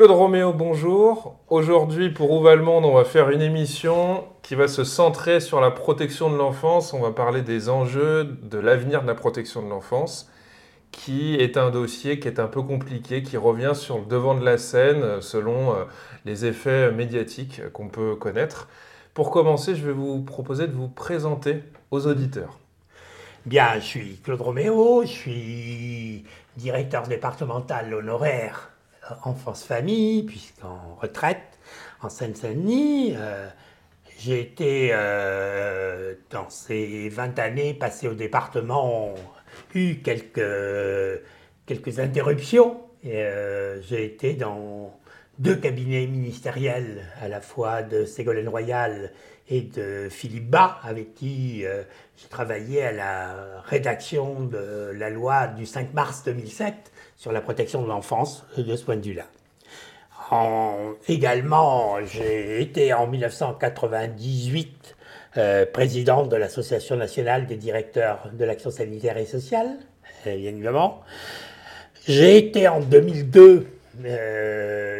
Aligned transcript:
Claude 0.00 0.12
Roméo, 0.12 0.54
bonjour. 0.54 1.36
Aujourd'hui 1.50 2.08
pour 2.08 2.30
Où 2.30 2.40
monde, 2.40 2.86
on 2.86 2.94
va 2.94 3.04
faire 3.04 3.28
une 3.28 3.42
émission 3.42 4.24
qui 4.40 4.54
va 4.54 4.66
se 4.66 4.82
centrer 4.82 5.40
sur 5.40 5.60
la 5.60 5.70
protection 5.70 6.30
de 6.30 6.38
l'enfance. 6.38 6.94
On 6.94 7.00
va 7.00 7.10
parler 7.10 7.42
des 7.42 7.68
enjeux 7.68 8.24
de 8.24 8.58
l'avenir 8.58 9.02
de 9.02 9.06
la 9.06 9.14
protection 9.14 9.62
de 9.62 9.68
l'enfance, 9.68 10.32
qui 10.90 11.34
est 11.34 11.58
un 11.58 11.68
dossier 11.68 12.18
qui 12.18 12.28
est 12.28 12.40
un 12.40 12.46
peu 12.46 12.62
compliqué, 12.62 13.22
qui 13.22 13.36
revient 13.36 13.72
sur 13.74 13.98
le 13.98 14.06
devant 14.06 14.34
de 14.34 14.42
la 14.42 14.56
scène 14.56 15.20
selon 15.20 15.74
euh, 15.74 15.84
les 16.24 16.46
effets 16.46 16.90
médiatiques 16.92 17.70
qu'on 17.74 17.88
peut 17.88 18.16
connaître. 18.16 18.68
Pour 19.12 19.30
commencer, 19.30 19.74
je 19.76 19.84
vais 19.84 19.92
vous 19.92 20.22
proposer 20.22 20.66
de 20.66 20.72
vous 20.72 20.88
présenter 20.88 21.62
aux 21.90 22.06
auditeurs. 22.06 22.58
Bien, 23.44 23.74
je 23.74 23.84
suis 23.84 24.20
Claude 24.24 24.40
Roméo, 24.40 25.02
je 25.02 25.08
suis 25.08 26.24
directeur 26.56 27.06
départemental 27.06 27.92
honoraire 27.92 28.69
enfance-famille, 29.24 30.22
puisqu'en 30.24 30.96
retraite, 31.00 31.58
en 32.02 32.08
Seine-Saint-Denis. 32.08 33.14
Euh, 33.16 33.48
j'ai 34.18 34.40
été, 34.40 34.90
euh, 34.92 36.14
dans 36.30 36.48
ces 36.50 37.08
20 37.08 37.38
années 37.38 37.74
passées 37.74 38.08
au 38.08 38.14
département, 38.14 39.14
eu 39.74 39.96
quelques, 39.96 41.22
quelques 41.66 41.98
interruptions. 41.98 42.82
Euh, 43.06 43.80
j'ai 43.82 44.04
été 44.04 44.34
dans 44.34 44.99
deux 45.40 45.56
cabinets 45.56 46.06
ministériels, 46.06 47.02
à 47.20 47.28
la 47.28 47.40
fois 47.40 47.82
de 47.82 48.04
Ségolène 48.04 48.48
Royal 48.48 49.10
et 49.48 49.62
de 49.62 50.08
Philippe 50.08 50.48
Bas, 50.48 50.78
avec 50.84 51.14
qui 51.14 51.62
j'ai 51.62 52.28
travaillé 52.28 52.84
à 52.84 52.92
la 52.92 53.62
rédaction 53.64 54.44
de 54.44 54.92
la 54.94 55.10
loi 55.10 55.48
du 55.48 55.66
5 55.66 55.92
mars 55.94 56.22
2007 56.24 56.74
sur 57.16 57.32
la 57.32 57.40
protection 57.40 57.82
de 57.82 57.88
l'enfance 57.88 58.44
de 58.56 58.76
ce 58.76 58.84
point 58.84 58.96
de 58.96 59.04
vue-là. 59.04 59.26
également, 61.08 61.96
j'ai 62.04 62.60
été 62.60 62.92
en 62.92 63.06
1998 63.08 64.96
euh, 65.36 65.64
président 65.64 66.26
de 66.26 66.34
l'Association 66.34 66.96
nationale 66.96 67.46
des 67.46 67.54
directeurs 67.54 68.30
de 68.32 68.44
l'action 68.44 68.72
sanitaire 68.72 69.16
et 69.16 69.26
sociale, 69.26 69.68
euh, 70.26 70.36
bien 70.36 70.50
évidemment. 70.50 71.02
J'ai 72.08 72.36
été 72.36 72.66
en 72.66 72.80
2002 72.80 73.66
euh, 74.04 74.99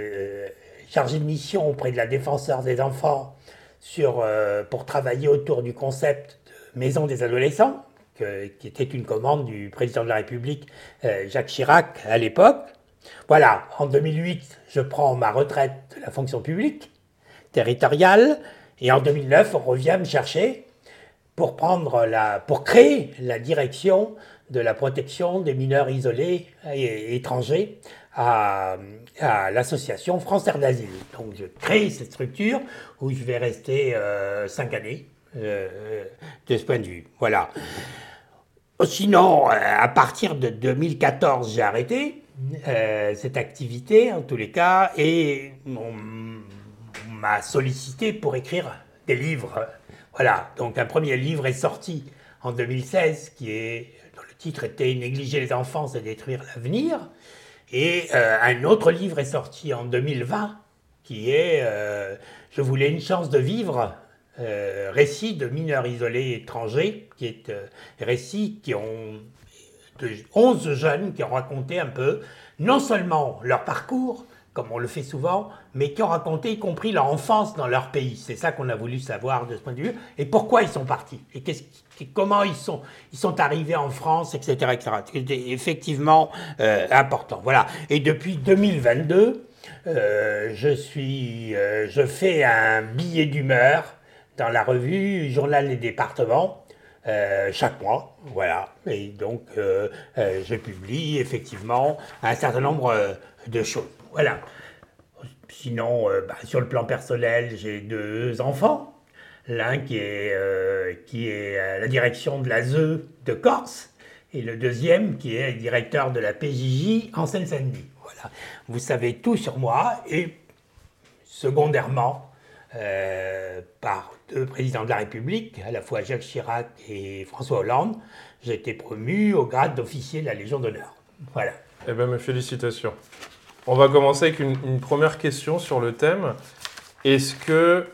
chargé 0.91 1.19
de 1.19 1.25
mission 1.25 1.69
auprès 1.69 1.93
de 1.93 1.97
la 1.97 2.07
défenseur 2.07 2.63
des 2.63 2.81
enfants 2.81 3.37
sur, 3.79 4.23
pour 4.69 4.85
travailler 4.85 5.29
autour 5.29 5.63
du 5.63 5.73
concept 5.73 6.41
de 6.75 6.81
maison 6.81 7.07
des 7.07 7.23
adolescents 7.23 7.85
qui 8.59 8.69
était 8.69 8.85
une 8.85 9.05
commande 9.05 9.47
du 9.47 9.71
président 9.71 10.05
de 10.05 10.09
la 10.09 10.17
République, 10.17 10.67
euh, 11.05 11.29
Jacques 11.29 11.47
Chirac, 11.47 12.01
à 12.07 12.19
l'époque. 12.19 12.67
Voilà, 13.29 13.65
en 13.79 13.87
2008, 13.87 14.59
je 14.69 14.81
prends 14.81 15.15
ma 15.15 15.33
retraite 15.33 15.73
de 15.97 16.03
la 16.03 16.11
fonction 16.11 16.41
publique 16.41 16.91
territoriale, 17.53 18.39
et 18.81 18.93
en 18.93 19.01
2009, 19.01 19.55
on 19.55 19.59
revient 19.59 19.97
me 19.99 20.05
chercher 20.05 20.67
pour 21.37 21.57
créer 22.65 23.15
la 23.19 23.39
direction 23.39 24.15
de 24.51 24.61
la 24.61 24.75
protection 24.75 25.41
des 25.41 25.55
mineurs 25.55 25.89
isolés 25.89 26.47
et 26.73 27.17
étrangers 27.17 27.81
à, 28.15 28.77
l'association 29.53 30.19
France 30.21 30.47
Air 30.49 30.59
d'Asile. 30.59 30.89
Donc 31.17 31.35
je 31.39 31.45
crée 31.45 31.91
cette 31.91 32.13
structure 32.13 32.61
où 33.01 33.11
je 33.11 33.23
vais 33.25 33.39
rester 33.39 33.95
euh, 33.95 34.49
cinq 34.49 34.75
années 34.75 35.07
euh, 35.37 36.05
de 36.47 36.57
ce 36.57 36.65
point 36.65 36.79
de 36.79 36.87
vue. 36.87 37.05
Voilà. 37.19 37.51
Sinon, 38.85 39.49
euh, 39.49 39.53
à 39.53 39.89
partir 39.89 40.35
de 40.35 40.49
2014, 40.49 41.55
j'ai 41.55 41.63
arrêté 41.63 42.23
euh, 42.67 43.15
cette 43.15 43.37
activité, 43.37 44.13
en 44.13 44.23
tous 44.23 44.37
les 44.37 44.51
cas, 44.51 44.91
et 44.97 45.53
on 45.67 45.93
m'a 47.13 47.43
sollicité 47.43 48.13
pour 48.13 48.37
écrire 48.37 48.73
des 49.07 49.17
livres. 49.17 49.69
Voilà, 50.15 50.51
donc 50.57 50.79
un 50.79 50.87
premier 50.87 51.17
livre 51.17 51.47
est 51.47 51.53
sorti 51.53 52.05
en 52.43 52.53
2016, 52.53 53.35
qui 53.37 53.51
est, 53.51 53.93
dont 54.17 54.23
le 54.27 54.35
titre 54.35 54.65
était 54.65 54.95
Négliger 54.95 55.41
les 55.41 55.53
enfants, 55.53 55.87
c'est 55.87 56.01
détruire 56.01 56.43
l'avenir. 56.55 57.11
Et 57.73 58.09
euh, 58.15 58.39
un 58.41 58.65
autre 58.65 58.91
livre 58.91 59.19
est 59.19 59.25
sorti 59.25 59.73
en 59.75 59.85
2020, 59.85 60.59
qui 61.05 61.31
est 61.31 61.65
Je 62.51 62.63
voulais 62.63 62.91
une 62.91 63.01
chance 63.01 63.31
de 63.31 63.39
vivre, 63.39 63.95
euh, 64.41 64.91
récit 64.95 65.35
de 65.35 65.49
mineurs 65.49 65.87
isolés 65.87 66.33
étrangers, 66.33 67.11
qui 67.17 67.27
est 67.27 67.51
euh, 67.51 67.67
récit 68.01 68.61
qui 68.63 68.75
ont 68.75 69.21
de 69.99 70.09
11 70.35 70.75
jeunes 70.75 71.13
qui 71.13 71.23
ont 71.23 71.35
raconté 71.35 71.79
un 71.79 71.87
peu, 71.87 72.21
non 72.59 72.81
seulement 72.81 73.41
leur 73.43 73.65
parcours, 73.65 74.25
comme 74.53 74.67
on 74.73 74.79
le 74.79 74.89
fait 74.89 75.03
souvent, 75.03 75.51
mais 75.75 75.93
qui 75.93 76.03
ont 76.03 76.09
raconté 76.09 76.51
y 76.53 76.59
compris 76.59 76.93
leur 76.93 77.07
enfance 77.07 77.55
dans 77.55 77.67
leur 77.67 77.91
pays. 77.91 78.17
C'est 78.17 78.37
ça 78.37 78.53
qu'on 78.53 78.69
a 78.69 78.75
voulu 78.75 78.99
savoir 78.99 79.47
de 79.47 79.57
ce 79.57 79.61
point 79.61 79.73
de 79.73 79.83
vue, 79.83 79.95
et 80.19 80.25
pourquoi 80.25 80.63
ils 80.63 80.69
sont 80.69 80.85
partis, 80.85 81.21
et 81.35 81.43
comment 82.13 82.43
ils 82.43 82.55
sont, 82.55 82.83
arrivés 83.39 83.77
en 83.77 83.91
France, 83.91 84.35
etc. 84.35 84.73
etc. 84.73 84.91
Effectivement 85.49 86.31
euh, 86.59 86.87
important. 86.91 87.41
Voilà. 87.45 87.67
Et 87.89 88.01
depuis 88.01 88.37
2022, 88.37 89.47
je, 89.87 90.75
suis, 90.75 91.53
je 91.53 92.07
fais 92.07 92.43
un 92.43 92.83
billet 92.83 93.27
d'humeur 93.27 93.85
dans 94.41 94.49
la 94.49 94.65
revue 94.65 95.31
Journal 95.31 95.69
des 95.69 95.77
départements. 95.77 96.65
Euh, 97.07 97.51
chaque 97.53 97.81
mois, 97.81 98.17
voilà. 98.25 98.69
Et 98.87 99.09
donc, 99.09 99.43
euh, 99.57 99.89
euh, 100.19 100.43
je 100.45 100.55
publie 100.55 101.19
effectivement 101.19 101.97
un 102.23 102.35
certain 102.35 102.61
nombre 102.61 103.17
de 103.47 103.63
choses. 103.63 103.85
Voilà. 104.13 104.41
Sinon, 105.49 106.09
bah, 106.27 106.37
sur 106.45 106.61
le 106.61 106.69
plan 106.69 106.85
personnel, 106.85 107.57
j'ai 107.57 107.81
deux 107.81 108.41
enfants. 108.41 108.97
L'un 109.47 109.79
qui 109.79 109.97
est, 109.99 110.33
est 111.15 111.59
à 111.59 111.79
la 111.79 111.89
direction 111.89 112.41
de 112.41 112.49
la 112.49 112.63
ZE 112.63 113.05
de 113.25 113.35
Corse 113.35 113.93
et 114.33 114.43
le 114.43 114.57
deuxième 114.57 115.19
qui 115.19 115.37
est 115.37 115.53
directeur 115.55 116.13
de 116.13 116.21
la 116.21 116.33
PJJ 116.33 117.11
en 117.15 117.27
Seine-Saint-Denis. 117.27 117.91
Voilà. 118.03 118.31
Vous 118.69 118.79
savez 118.79 119.17
tout 119.17 119.37
sur 119.37 119.59
moi 119.59 120.03
et 120.09 120.37
secondairement, 121.25 122.31
euh, 122.77 123.61
par 123.81 124.13
deux 124.29 124.47
présidents 124.47 124.85
de 124.85 124.91
la 124.91 124.99
République, 124.99 125.61
à 125.67 125.73
la 125.73 125.81
fois 125.81 126.03
Jacques 126.03 126.21
Chirac 126.21 126.69
et 126.89 127.25
François 127.25 127.61
Hollande, 127.61 127.97
j'ai 128.43 128.55
été 128.55 128.75
promu 128.75 129.35
au 129.35 129.45
grade 129.45 129.75
d'officier 129.75 130.21
de 130.21 130.27
la 130.27 130.35
Légion 130.35 130.61
d'honneur. 130.61 130.95
Voilà. 131.33 131.53
Eh 131.89 131.93
bien, 131.93 132.07
mes 132.07 132.19
félicitations. 132.19 132.93
On 133.67 133.75
va 133.75 133.89
commencer 133.89 134.27
avec 134.27 134.41
une, 134.41 134.81
première 134.81 135.19
question 135.19 135.59
sur 135.59 135.81
le 135.81 135.93
thème. 135.93 136.35
Est-ce 137.05 137.35
que, 137.35 137.87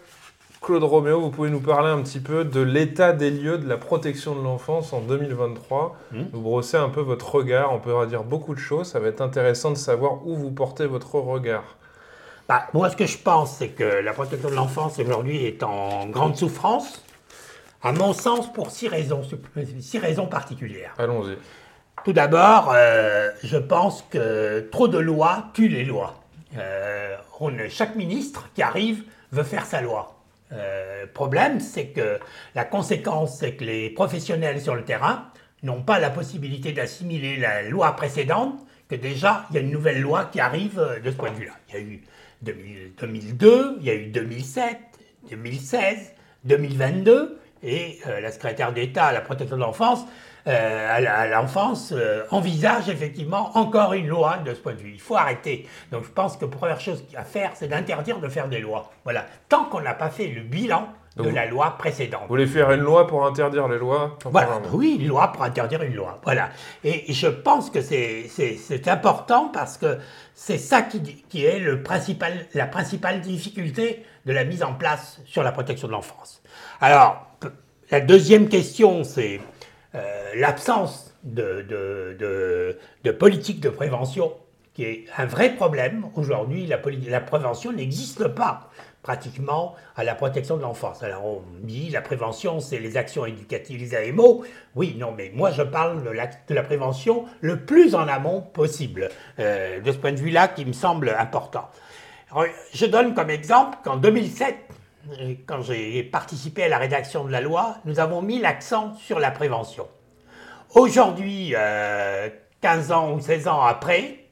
Claude 0.62 0.84
Roméo, 0.84 1.20
vous 1.20 1.30
pouvez 1.30 1.50
nous 1.50 1.60
parler 1.60 1.88
un 1.88 2.02
petit 2.02 2.20
peu 2.20 2.44
de 2.44 2.60
l'état 2.60 3.12
des 3.12 3.30
lieux 3.30 3.58
de 3.58 3.68
la 3.68 3.76
protection 3.76 4.34
de 4.34 4.42
l'enfance 4.42 4.92
en 4.92 5.00
2023 5.00 5.96
hmm. 6.12 6.24
Nous 6.32 6.40
brosser 6.40 6.76
un 6.76 6.88
peu 6.88 7.00
votre 7.00 7.34
regard. 7.34 7.72
On 7.72 7.80
peut 7.80 8.06
dire 8.06 8.22
beaucoup 8.22 8.54
de 8.54 8.60
choses. 8.60 8.88
Ça 8.88 9.00
va 9.00 9.08
être 9.08 9.20
intéressant 9.20 9.70
de 9.70 9.76
savoir 9.76 10.26
où 10.26 10.36
vous 10.36 10.50
portez 10.50 10.86
votre 10.86 11.16
regard. 11.16 11.76
Bah, 12.48 12.68
moi, 12.72 12.88
ce 12.90 12.96
que 12.96 13.06
je 13.06 13.18
pense, 13.18 13.56
c'est 13.56 13.70
que 13.70 13.82
la 13.82 14.12
protection 14.12 14.48
de 14.48 14.54
l'enfance 14.54 14.98
aujourd'hui 15.00 15.44
est 15.44 15.64
en 15.64 16.06
grande 16.06 16.36
souffrance, 16.36 17.04
à 17.82 17.92
mon 17.92 18.12
sens, 18.12 18.52
pour 18.52 18.70
six 18.70 18.86
raisons, 18.86 19.22
six 19.80 19.98
raisons 19.98 20.26
particulières. 20.26 20.94
Allons-y. 20.98 21.36
Tout 22.06 22.12
d'abord, 22.12 22.72
euh, 22.72 23.32
je 23.42 23.56
pense 23.56 24.02
que 24.08 24.60
trop 24.70 24.86
de 24.86 24.96
lois 24.96 25.50
tuent 25.54 25.66
les 25.66 25.84
lois. 25.84 26.22
Euh, 26.56 27.16
chaque 27.68 27.96
ministre 27.96 28.48
qui 28.54 28.62
arrive 28.62 29.02
veut 29.32 29.42
faire 29.42 29.66
sa 29.66 29.80
loi. 29.80 30.16
Euh, 30.52 31.02
le 31.02 31.08
problème, 31.08 31.58
c'est 31.58 31.86
que 31.86 32.20
la 32.54 32.64
conséquence, 32.64 33.38
c'est 33.40 33.54
que 33.54 33.64
les 33.64 33.90
professionnels 33.90 34.60
sur 34.60 34.76
le 34.76 34.84
terrain 34.84 35.32
n'ont 35.64 35.82
pas 35.82 35.98
la 35.98 36.10
possibilité 36.10 36.70
d'assimiler 36.70 37.38
la 37.38 37.62
loi 37.62 37.96
précédente, 37.96 38.54
que 38.88 38.94
déjà, 38.94 39.44
il 39.50 39.56
y 39.56 39.58
a 39.58 39.62
une 39.62 39.72
nouvelle 39.72 40.00
loi 40.00 40.26
qui 40.26 40.38
arrive 40.38 40.80
de 41.02 41.10
ce 41.10 41.16
point 41.16 41.32
de 41.32 41.36
vue-là. 41.38 41.54
Il 41.70 41.74
y 41.74 41.78
a 41.78 41.80
eu 41.80 42.04
2002, 42.96 43.78
il 43.80 43.84
y 43.84 43.90
a 43.90 43.94
eu 43.94 44.06
2007, 44.06 44.78
2016, 45.28 46.14
2022, 46.44 47.40
et 47.62 47.98
euh, 48.06 48.20
la 48.20 48.30
secrétaire 48.32 48.72
d'État 48.72 49.06
à 49.06 49.12
la 49.12 49.20
protection 49.20 49.56
de 49.56 49.62
l'enfance 49.62 50.04
à 50.46 51.26
l'enfance 51.26 51.92
envisage 52.30 52.88
effectivement 52.88 53.56
encore 53.56 53.92
une 53.92 54.06
loi 54.06 54.38
de 54.38 54.54
ce 54.54 54.60
point 54.60 54.74
de 54.74 54.78
vue. 54.78 54.92
Il 54.94 55.00
faut 55.00 55.16
arrêter. 55.16 55.68
Donc 55.90 56.04
je 56.04 56.10
pense 56.10 56.36
que 56.36 56.44
la 56.44 56.50
première 56.50 56.80
chose 56.80 57.04
à 57.16 57.24
faire, 57.24 57.52
c'est 57.54 57.68
d'interdire 57.68 58.20
de 58.20 58.28
faire 58.28 58.48
des 58.48 58.60
lois. 58.60 58.90
Voilà. 59.04 59.26
Tant 59.48 59.64
qu'on 59.64 59.80
n'a 59.80 59.94
pas 59.94 60.10
fait 60.10 60.28
le 60.28 60.42
bilan 60.42 60.88
de 61.16 61.30
la 61.30 61.46
loi 61.46 61.76
précédente. 61.78 62.22
Vous 62.22 62.28
voulez 62.28 62.46
faire 62.46 62.70
une 62.72 62.82
loi 62.82 63.06
pour 63.06 63.26
interdire 63.26 63.68
les 63.68 63.78
lois 63.78 64.18
voilà. 64.24 64.60
Oui, 64.72 64.98
une 65.00 65.08
loi 65.08 65.32
pour 65.32 65.42
interdire 65.44 65.82
une 65.82 65.94
loi. 65.94 66.20
Voilà. 66.22 66.50
Et 66.84 67.12
je 67.12 67.26
pense 67.26 67.70
que 67.70 67.80
c'est 67.80 68.88
important 68.88 69.50
parce 69.52 69.78
que 69.78 69.98
c'est 70.34 70.58
ça 70.58 70.82
qui, 70.82 71.00
qui 71.28 71.44
est 71.44 71.58
le 71.58 71.82
principal, 71.82 72.46
la 72.54 72.66
principale 72.66 73.20
difficulté 73.20 74.04
de 74.26 74.32
la 74.32 74.44
mise 74.44 74.62
en 74.62 74.74
place 74.74 75.20
sur 75.24 75.42
la 75.42 75.52
protection 75.52 75.88
de 75.88 75.92
l'enfance. 75.92 76.42
Alors, 76.80 77.26
la 77.90 78.00
deuxième 78.00 78.48
question, 78.48 79.04
c'est 79.04 79.36
euh, 79.36 79.40
l'absence 80.34 81.06
de, 81.26 82.76
de, 83.02 83.10
politique 83.10 83.60
de 83.60 83.68
prévention, 83.68 84.32
qui 84.74 84.84
est 84.84 85.04
un 85.16 85.26
vrai 85.26 85.54
problème. 85.54 86.06
Aujourd'hui, 86.14 86.66
la, 86.66 87.20
prévention 87.20 87.72
n'existe 87.72 88.28
pas 88.28 88.70
pratiquement 89.02 89.74
à 89.94 90.02
la 90.02 90.14
protection 90.14 90.56
de 90.56 90.62
l'enfance. 90.62 91.02
Alors 91.02 91.24
on 91.24 91.42
dit 91.62 91.90
la 91.90 92.00
prévention, 92.00 92.58
c'est 92.58 92.78
les 92.78 92.96
actions 92.96 93.24
éducatives 93.24 93.78
des 93.78 93.94
AMO. 93.94 94.44
Oui, 94.74 94.96
non, 94.98 95.14
mais 95.16 95.30
moi 95.32 95.52
je 95.52 95.62
parle 95.62 96.02
de 96.02 96.10
la, 96.10 96.62
prévention 96.62 97.24
le 97.40 97.60
plus 97.60 97.94
en 97.94 98.08
amont 98.08 98.40
possible, 98.40 99.08
euh, 99.38 99.80
de 99.80 99.92
ce 99.92 99.96
point 99.96 100.12
de 100.12 100.18
vue-là 100.18 100.48
qui 100.48 100.64
me 100.64 100.72
semble 100.72 101.14
important. 101.16 101.70
je 102.74 102.86
donne 102.86 103.14
comme 103.14 103.30
exemple 103.30 103.78
qu'en 103.84 103.96
2007, 103.96 104.56
euh, 104.56 104.65
quand 105.46 105.62
j'ai 105.62 106.02
participé 106.02 106.64
à 106.64 106.68
la 106.68 106.78
rédaction 106.78 107.24
de 107.24 107.32
la 107.32 107.40
loi, 107.40 107.76
nous 107.84 108.00
avons 108.00 108.22
mis 108.22 108.38
l'accent 108.38 108.94
sur 108.96 109.18
la 109.18 109.30
prévention. 109.30 109.86
Aujourd'hui, 110.74 111.54
15 112.60 112.90
euh, 112.90 112.94
ans 112.94 113.12
ou 113.12 113.20
16 113.20 113.48
ans 113.48 113.62
après, 113.62 114.26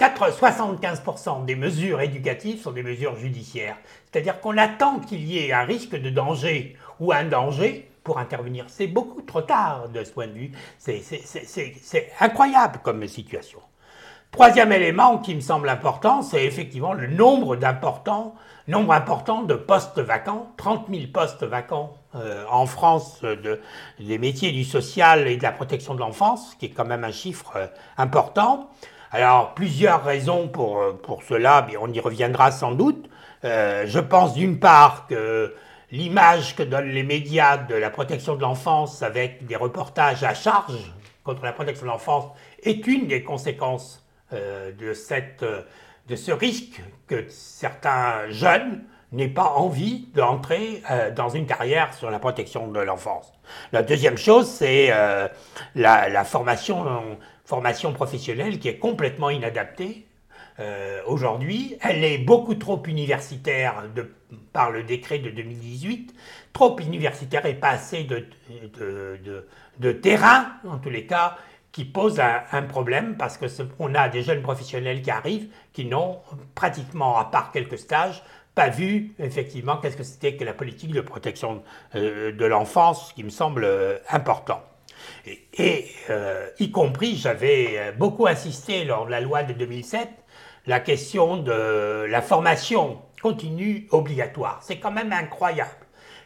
75% 0.00 1.44
des 1.44 1.56
mesures 1.56 2.00
éducatives 2.00 2.60
sont 2.60 2.72
des 2.72 2.82
mesures 2.82 3.16
judiciaires. 3.16 3.76
C'est-à-dire 4.10 4.40
qu'on 4.40 4.58
attend 4.58 4.98
qu'il 5.00 5.24
y 5.24 5.38
ait 5.38 5.52
un 5.52 5.64
risque 5.64 5.96
de 5.96 6.10
danger 6.10 6.76
ou 7.00 7.12
un 7.12 7.24
danger 7.24 7.88
pour 8.02 8.18
intervenir. 8.18 8.66
C'est 8.68 8.86
beaucoup 8.86 9.22
trop 9.22 9.42
tard 9.42 9.88
de 9.88 10.04
ce 10.04 10.10
point 10.10 10.26
de 10.26 10.32
vue. 10.32 10.52
C'est 10.78 12.12
incroyable 12.20 12.80
comme 12.82 13.06
situation. 13.06 13.60
Troisième 14.30 14.72
élément 14.72 15.18
qui 15.18 15.34
me 15.34 15.40
semble 15.40 15.68
important, 15.68 16.20
c'est 16.20 16.44
effectivement 16.44 16.92
le 16.92 17.06
nombre 17.06 17.54
d'importants, 17.56 18.34
nombre 18.66 18.92
important 18.92 19.42
de 19.42 19.54
postes 19.54 19.98
vacants, 19.98 20.52
30 20.56 20.86
000 20.90 21.02
postes 21.12 21.44
vacants 21.44 21.96
euh, 22.14 22.44
en 22.50 22.66
France 22.66 23.22
de, 23.22 23.60
des 23.98 24.18
métiers 24.18 24.52
du 24.52 24.64
social 24.64 25.26
et 25.28 25.36
de 25.36 25.42
la 25.42 25.52
protection 25.52 25.94
de 25.94 26.00
l'enfance, 26.00 26.54
qui 26.58 26.66
est 26.66 26.70
quand 26.70 26.84
même 26.86 27.04
un 27.04 27.12
chiffre 27.12 27.52
euh, 27.56 27.66
important. 27.98 28.70
Alors, 29.14 29.54
plusieurs 29.54 30.02
raisons 30.02 30.48
pour, 30.48 30.80
euh, 30.80 30.92
pour 30.92 31.22
cela, 31.22 31.64
mais 31.68 31.76
on 31.76 31.86
y 31.86 32.00
reviendra 32.00 32.50
sans 32.50 32.72
doute. 32.72 33.08
Euh, 33.44 33.84
je 33.86 34.00
pense 34.00 34.34
d'une 34.34 34.58
part 34.58 35.06
que 35.06 35.54
l'image 35.92 36.56
que 36.56 36.64
donnent 36.64 36.90
les 36.90 37.04
médias 37.04 37.58
de 37.58 37.76
la 37.76 37.90
protection 37.90 38.34
de 38.34 38.42
l'enfance 38.42 39.04
avec 39.04 39.46
des 39.46 39.54
reportages 39.54 40.24
à 40.24 40.34
charge 40.34 40.92
contre 41.22 41.44
la 41.44 41.52
protection 41.52 41.86
de 41.86 41.92
l'enfance 41.92 42.24
est 42.64 42.88
une 42.88 43.06
des 43.06 43.22
conséquences 43.22 44.04
euh, 44.32 44.72
de, 44.72 44.94
cette, 44.94 45.44
de 46.08 46.16
ce 46.16 46.32
risque 46.32 46.82
que 47.06 47.24
certains 47.28 48.28
jeunes 48.30 48.84
n'aient 49.12 49.28
pas 49.28 49.52
envie 49.56 50.08
d'entrer 50.14 50.82
dans 51.14 51.28
une 51.28 51.46
carrière 51.46 51.94
sur 51.94 52.10
la 52.10 52.18
protection 52.18 52.68
de 52.68 52.80
l'enfance. 52.80 53.32
La 53.72 53.82
deuxième 53.82 54.18
chose, 54.18 54.48
c'est 54.48 54.88
la, 54.88 56.08
la, 56.08 56.24
formation 56.24 57.92
professionnelle 57.92 58.58
qui 58.58 58.68
est 58.68 58.78
complètement 58.78 59.30
inadaptée 59.30 60.04
euh, 60.60 61.00
aujourd'hui. 61.06 61.76
Elle 61.80 62.04
est 62.04 62.18
beaucoup 62.18 62.54
trop 62.54 62.80
universitaire 62.86 63.86
de, 63.92 64.08
par 64.52 64.70
le 64.70 64.84
décret 64.84 65.18
de 65.18 65.30
2018, 65.30 66.14
trop 66.52 66.78
universitaire 66.78 67.44
et 67.46 67.54
pas 67.54 67.70
assez 67.70 68.04
de, 68.04 68.24
de, 69.78 69.92
terrain, 69.92 70.52
en 70.64 70.78
tous 70.78 70.90
les 70.90 71.06
cas, 71.06 71.36
qui 71.74 71.84
pose 71.84 72.20
un, 72.20 72.62
problème 72.62 73.16
parce 73.16 73.36
que 73.36 73.46
on 73.80 73.96
a 73.96 74.08
des 74.08 74.22
jeunes 74.22 74.42
professionnels 74.42 75.02
qui 75.02 75.10
arrivent 75.10 75.48
qui 75.72 75.86
n'ont 75.86 76.20
pratiquement, 76.54 77.18
à 77.18 77.24
part 77.24 77.50
quelques 77.50 77.78
stages, 77.78 78.22
pas 78.54 78.68
vu 78.68 79.12
effectivement 79.18 79.78
qu'est-ce 79.78 79.96
que 79.96 80.04
c'était 80.04 80.36
que 80.36 80.44
la 80.44 80.54
politique 80.54 80.92
de 80.92 81.00
protection 81.00 81.64
euh, 81.96 82.30
de 82.30 82.44
l'enfance, 82.44 83.12
qui 83.12 83.24
me 83.24 83.28
semble 83.28 83.64
euh, 83.64 83.98
important. 84.08 84.62
Et, 85.58 85.86
euh, 86.10 86.48
y 86.60 86.70
compris, 86.70 87.16
j'avais 87.16 87.74
euh, 87.76 87.90
beaucoup 87.90 88.28
insisté 88.28 88.84
lors 88.84 89.06
de 89.06 89.10
la 89.10 89.20
loi 89.20 89.42
de 89.42 89.52
2007, 89.52 90.08
la 90.66 90.78
question 90.78 91.38
de 91.38 92.06
la 92.08 92.22
formation 92.22 93.02
continue 93.20 93.88
obligatoire. 93.90 94.60
C'est 94.62 94.78
quand 94.78 94.92
même 94.92 95.12
incroyable 95.12 95.70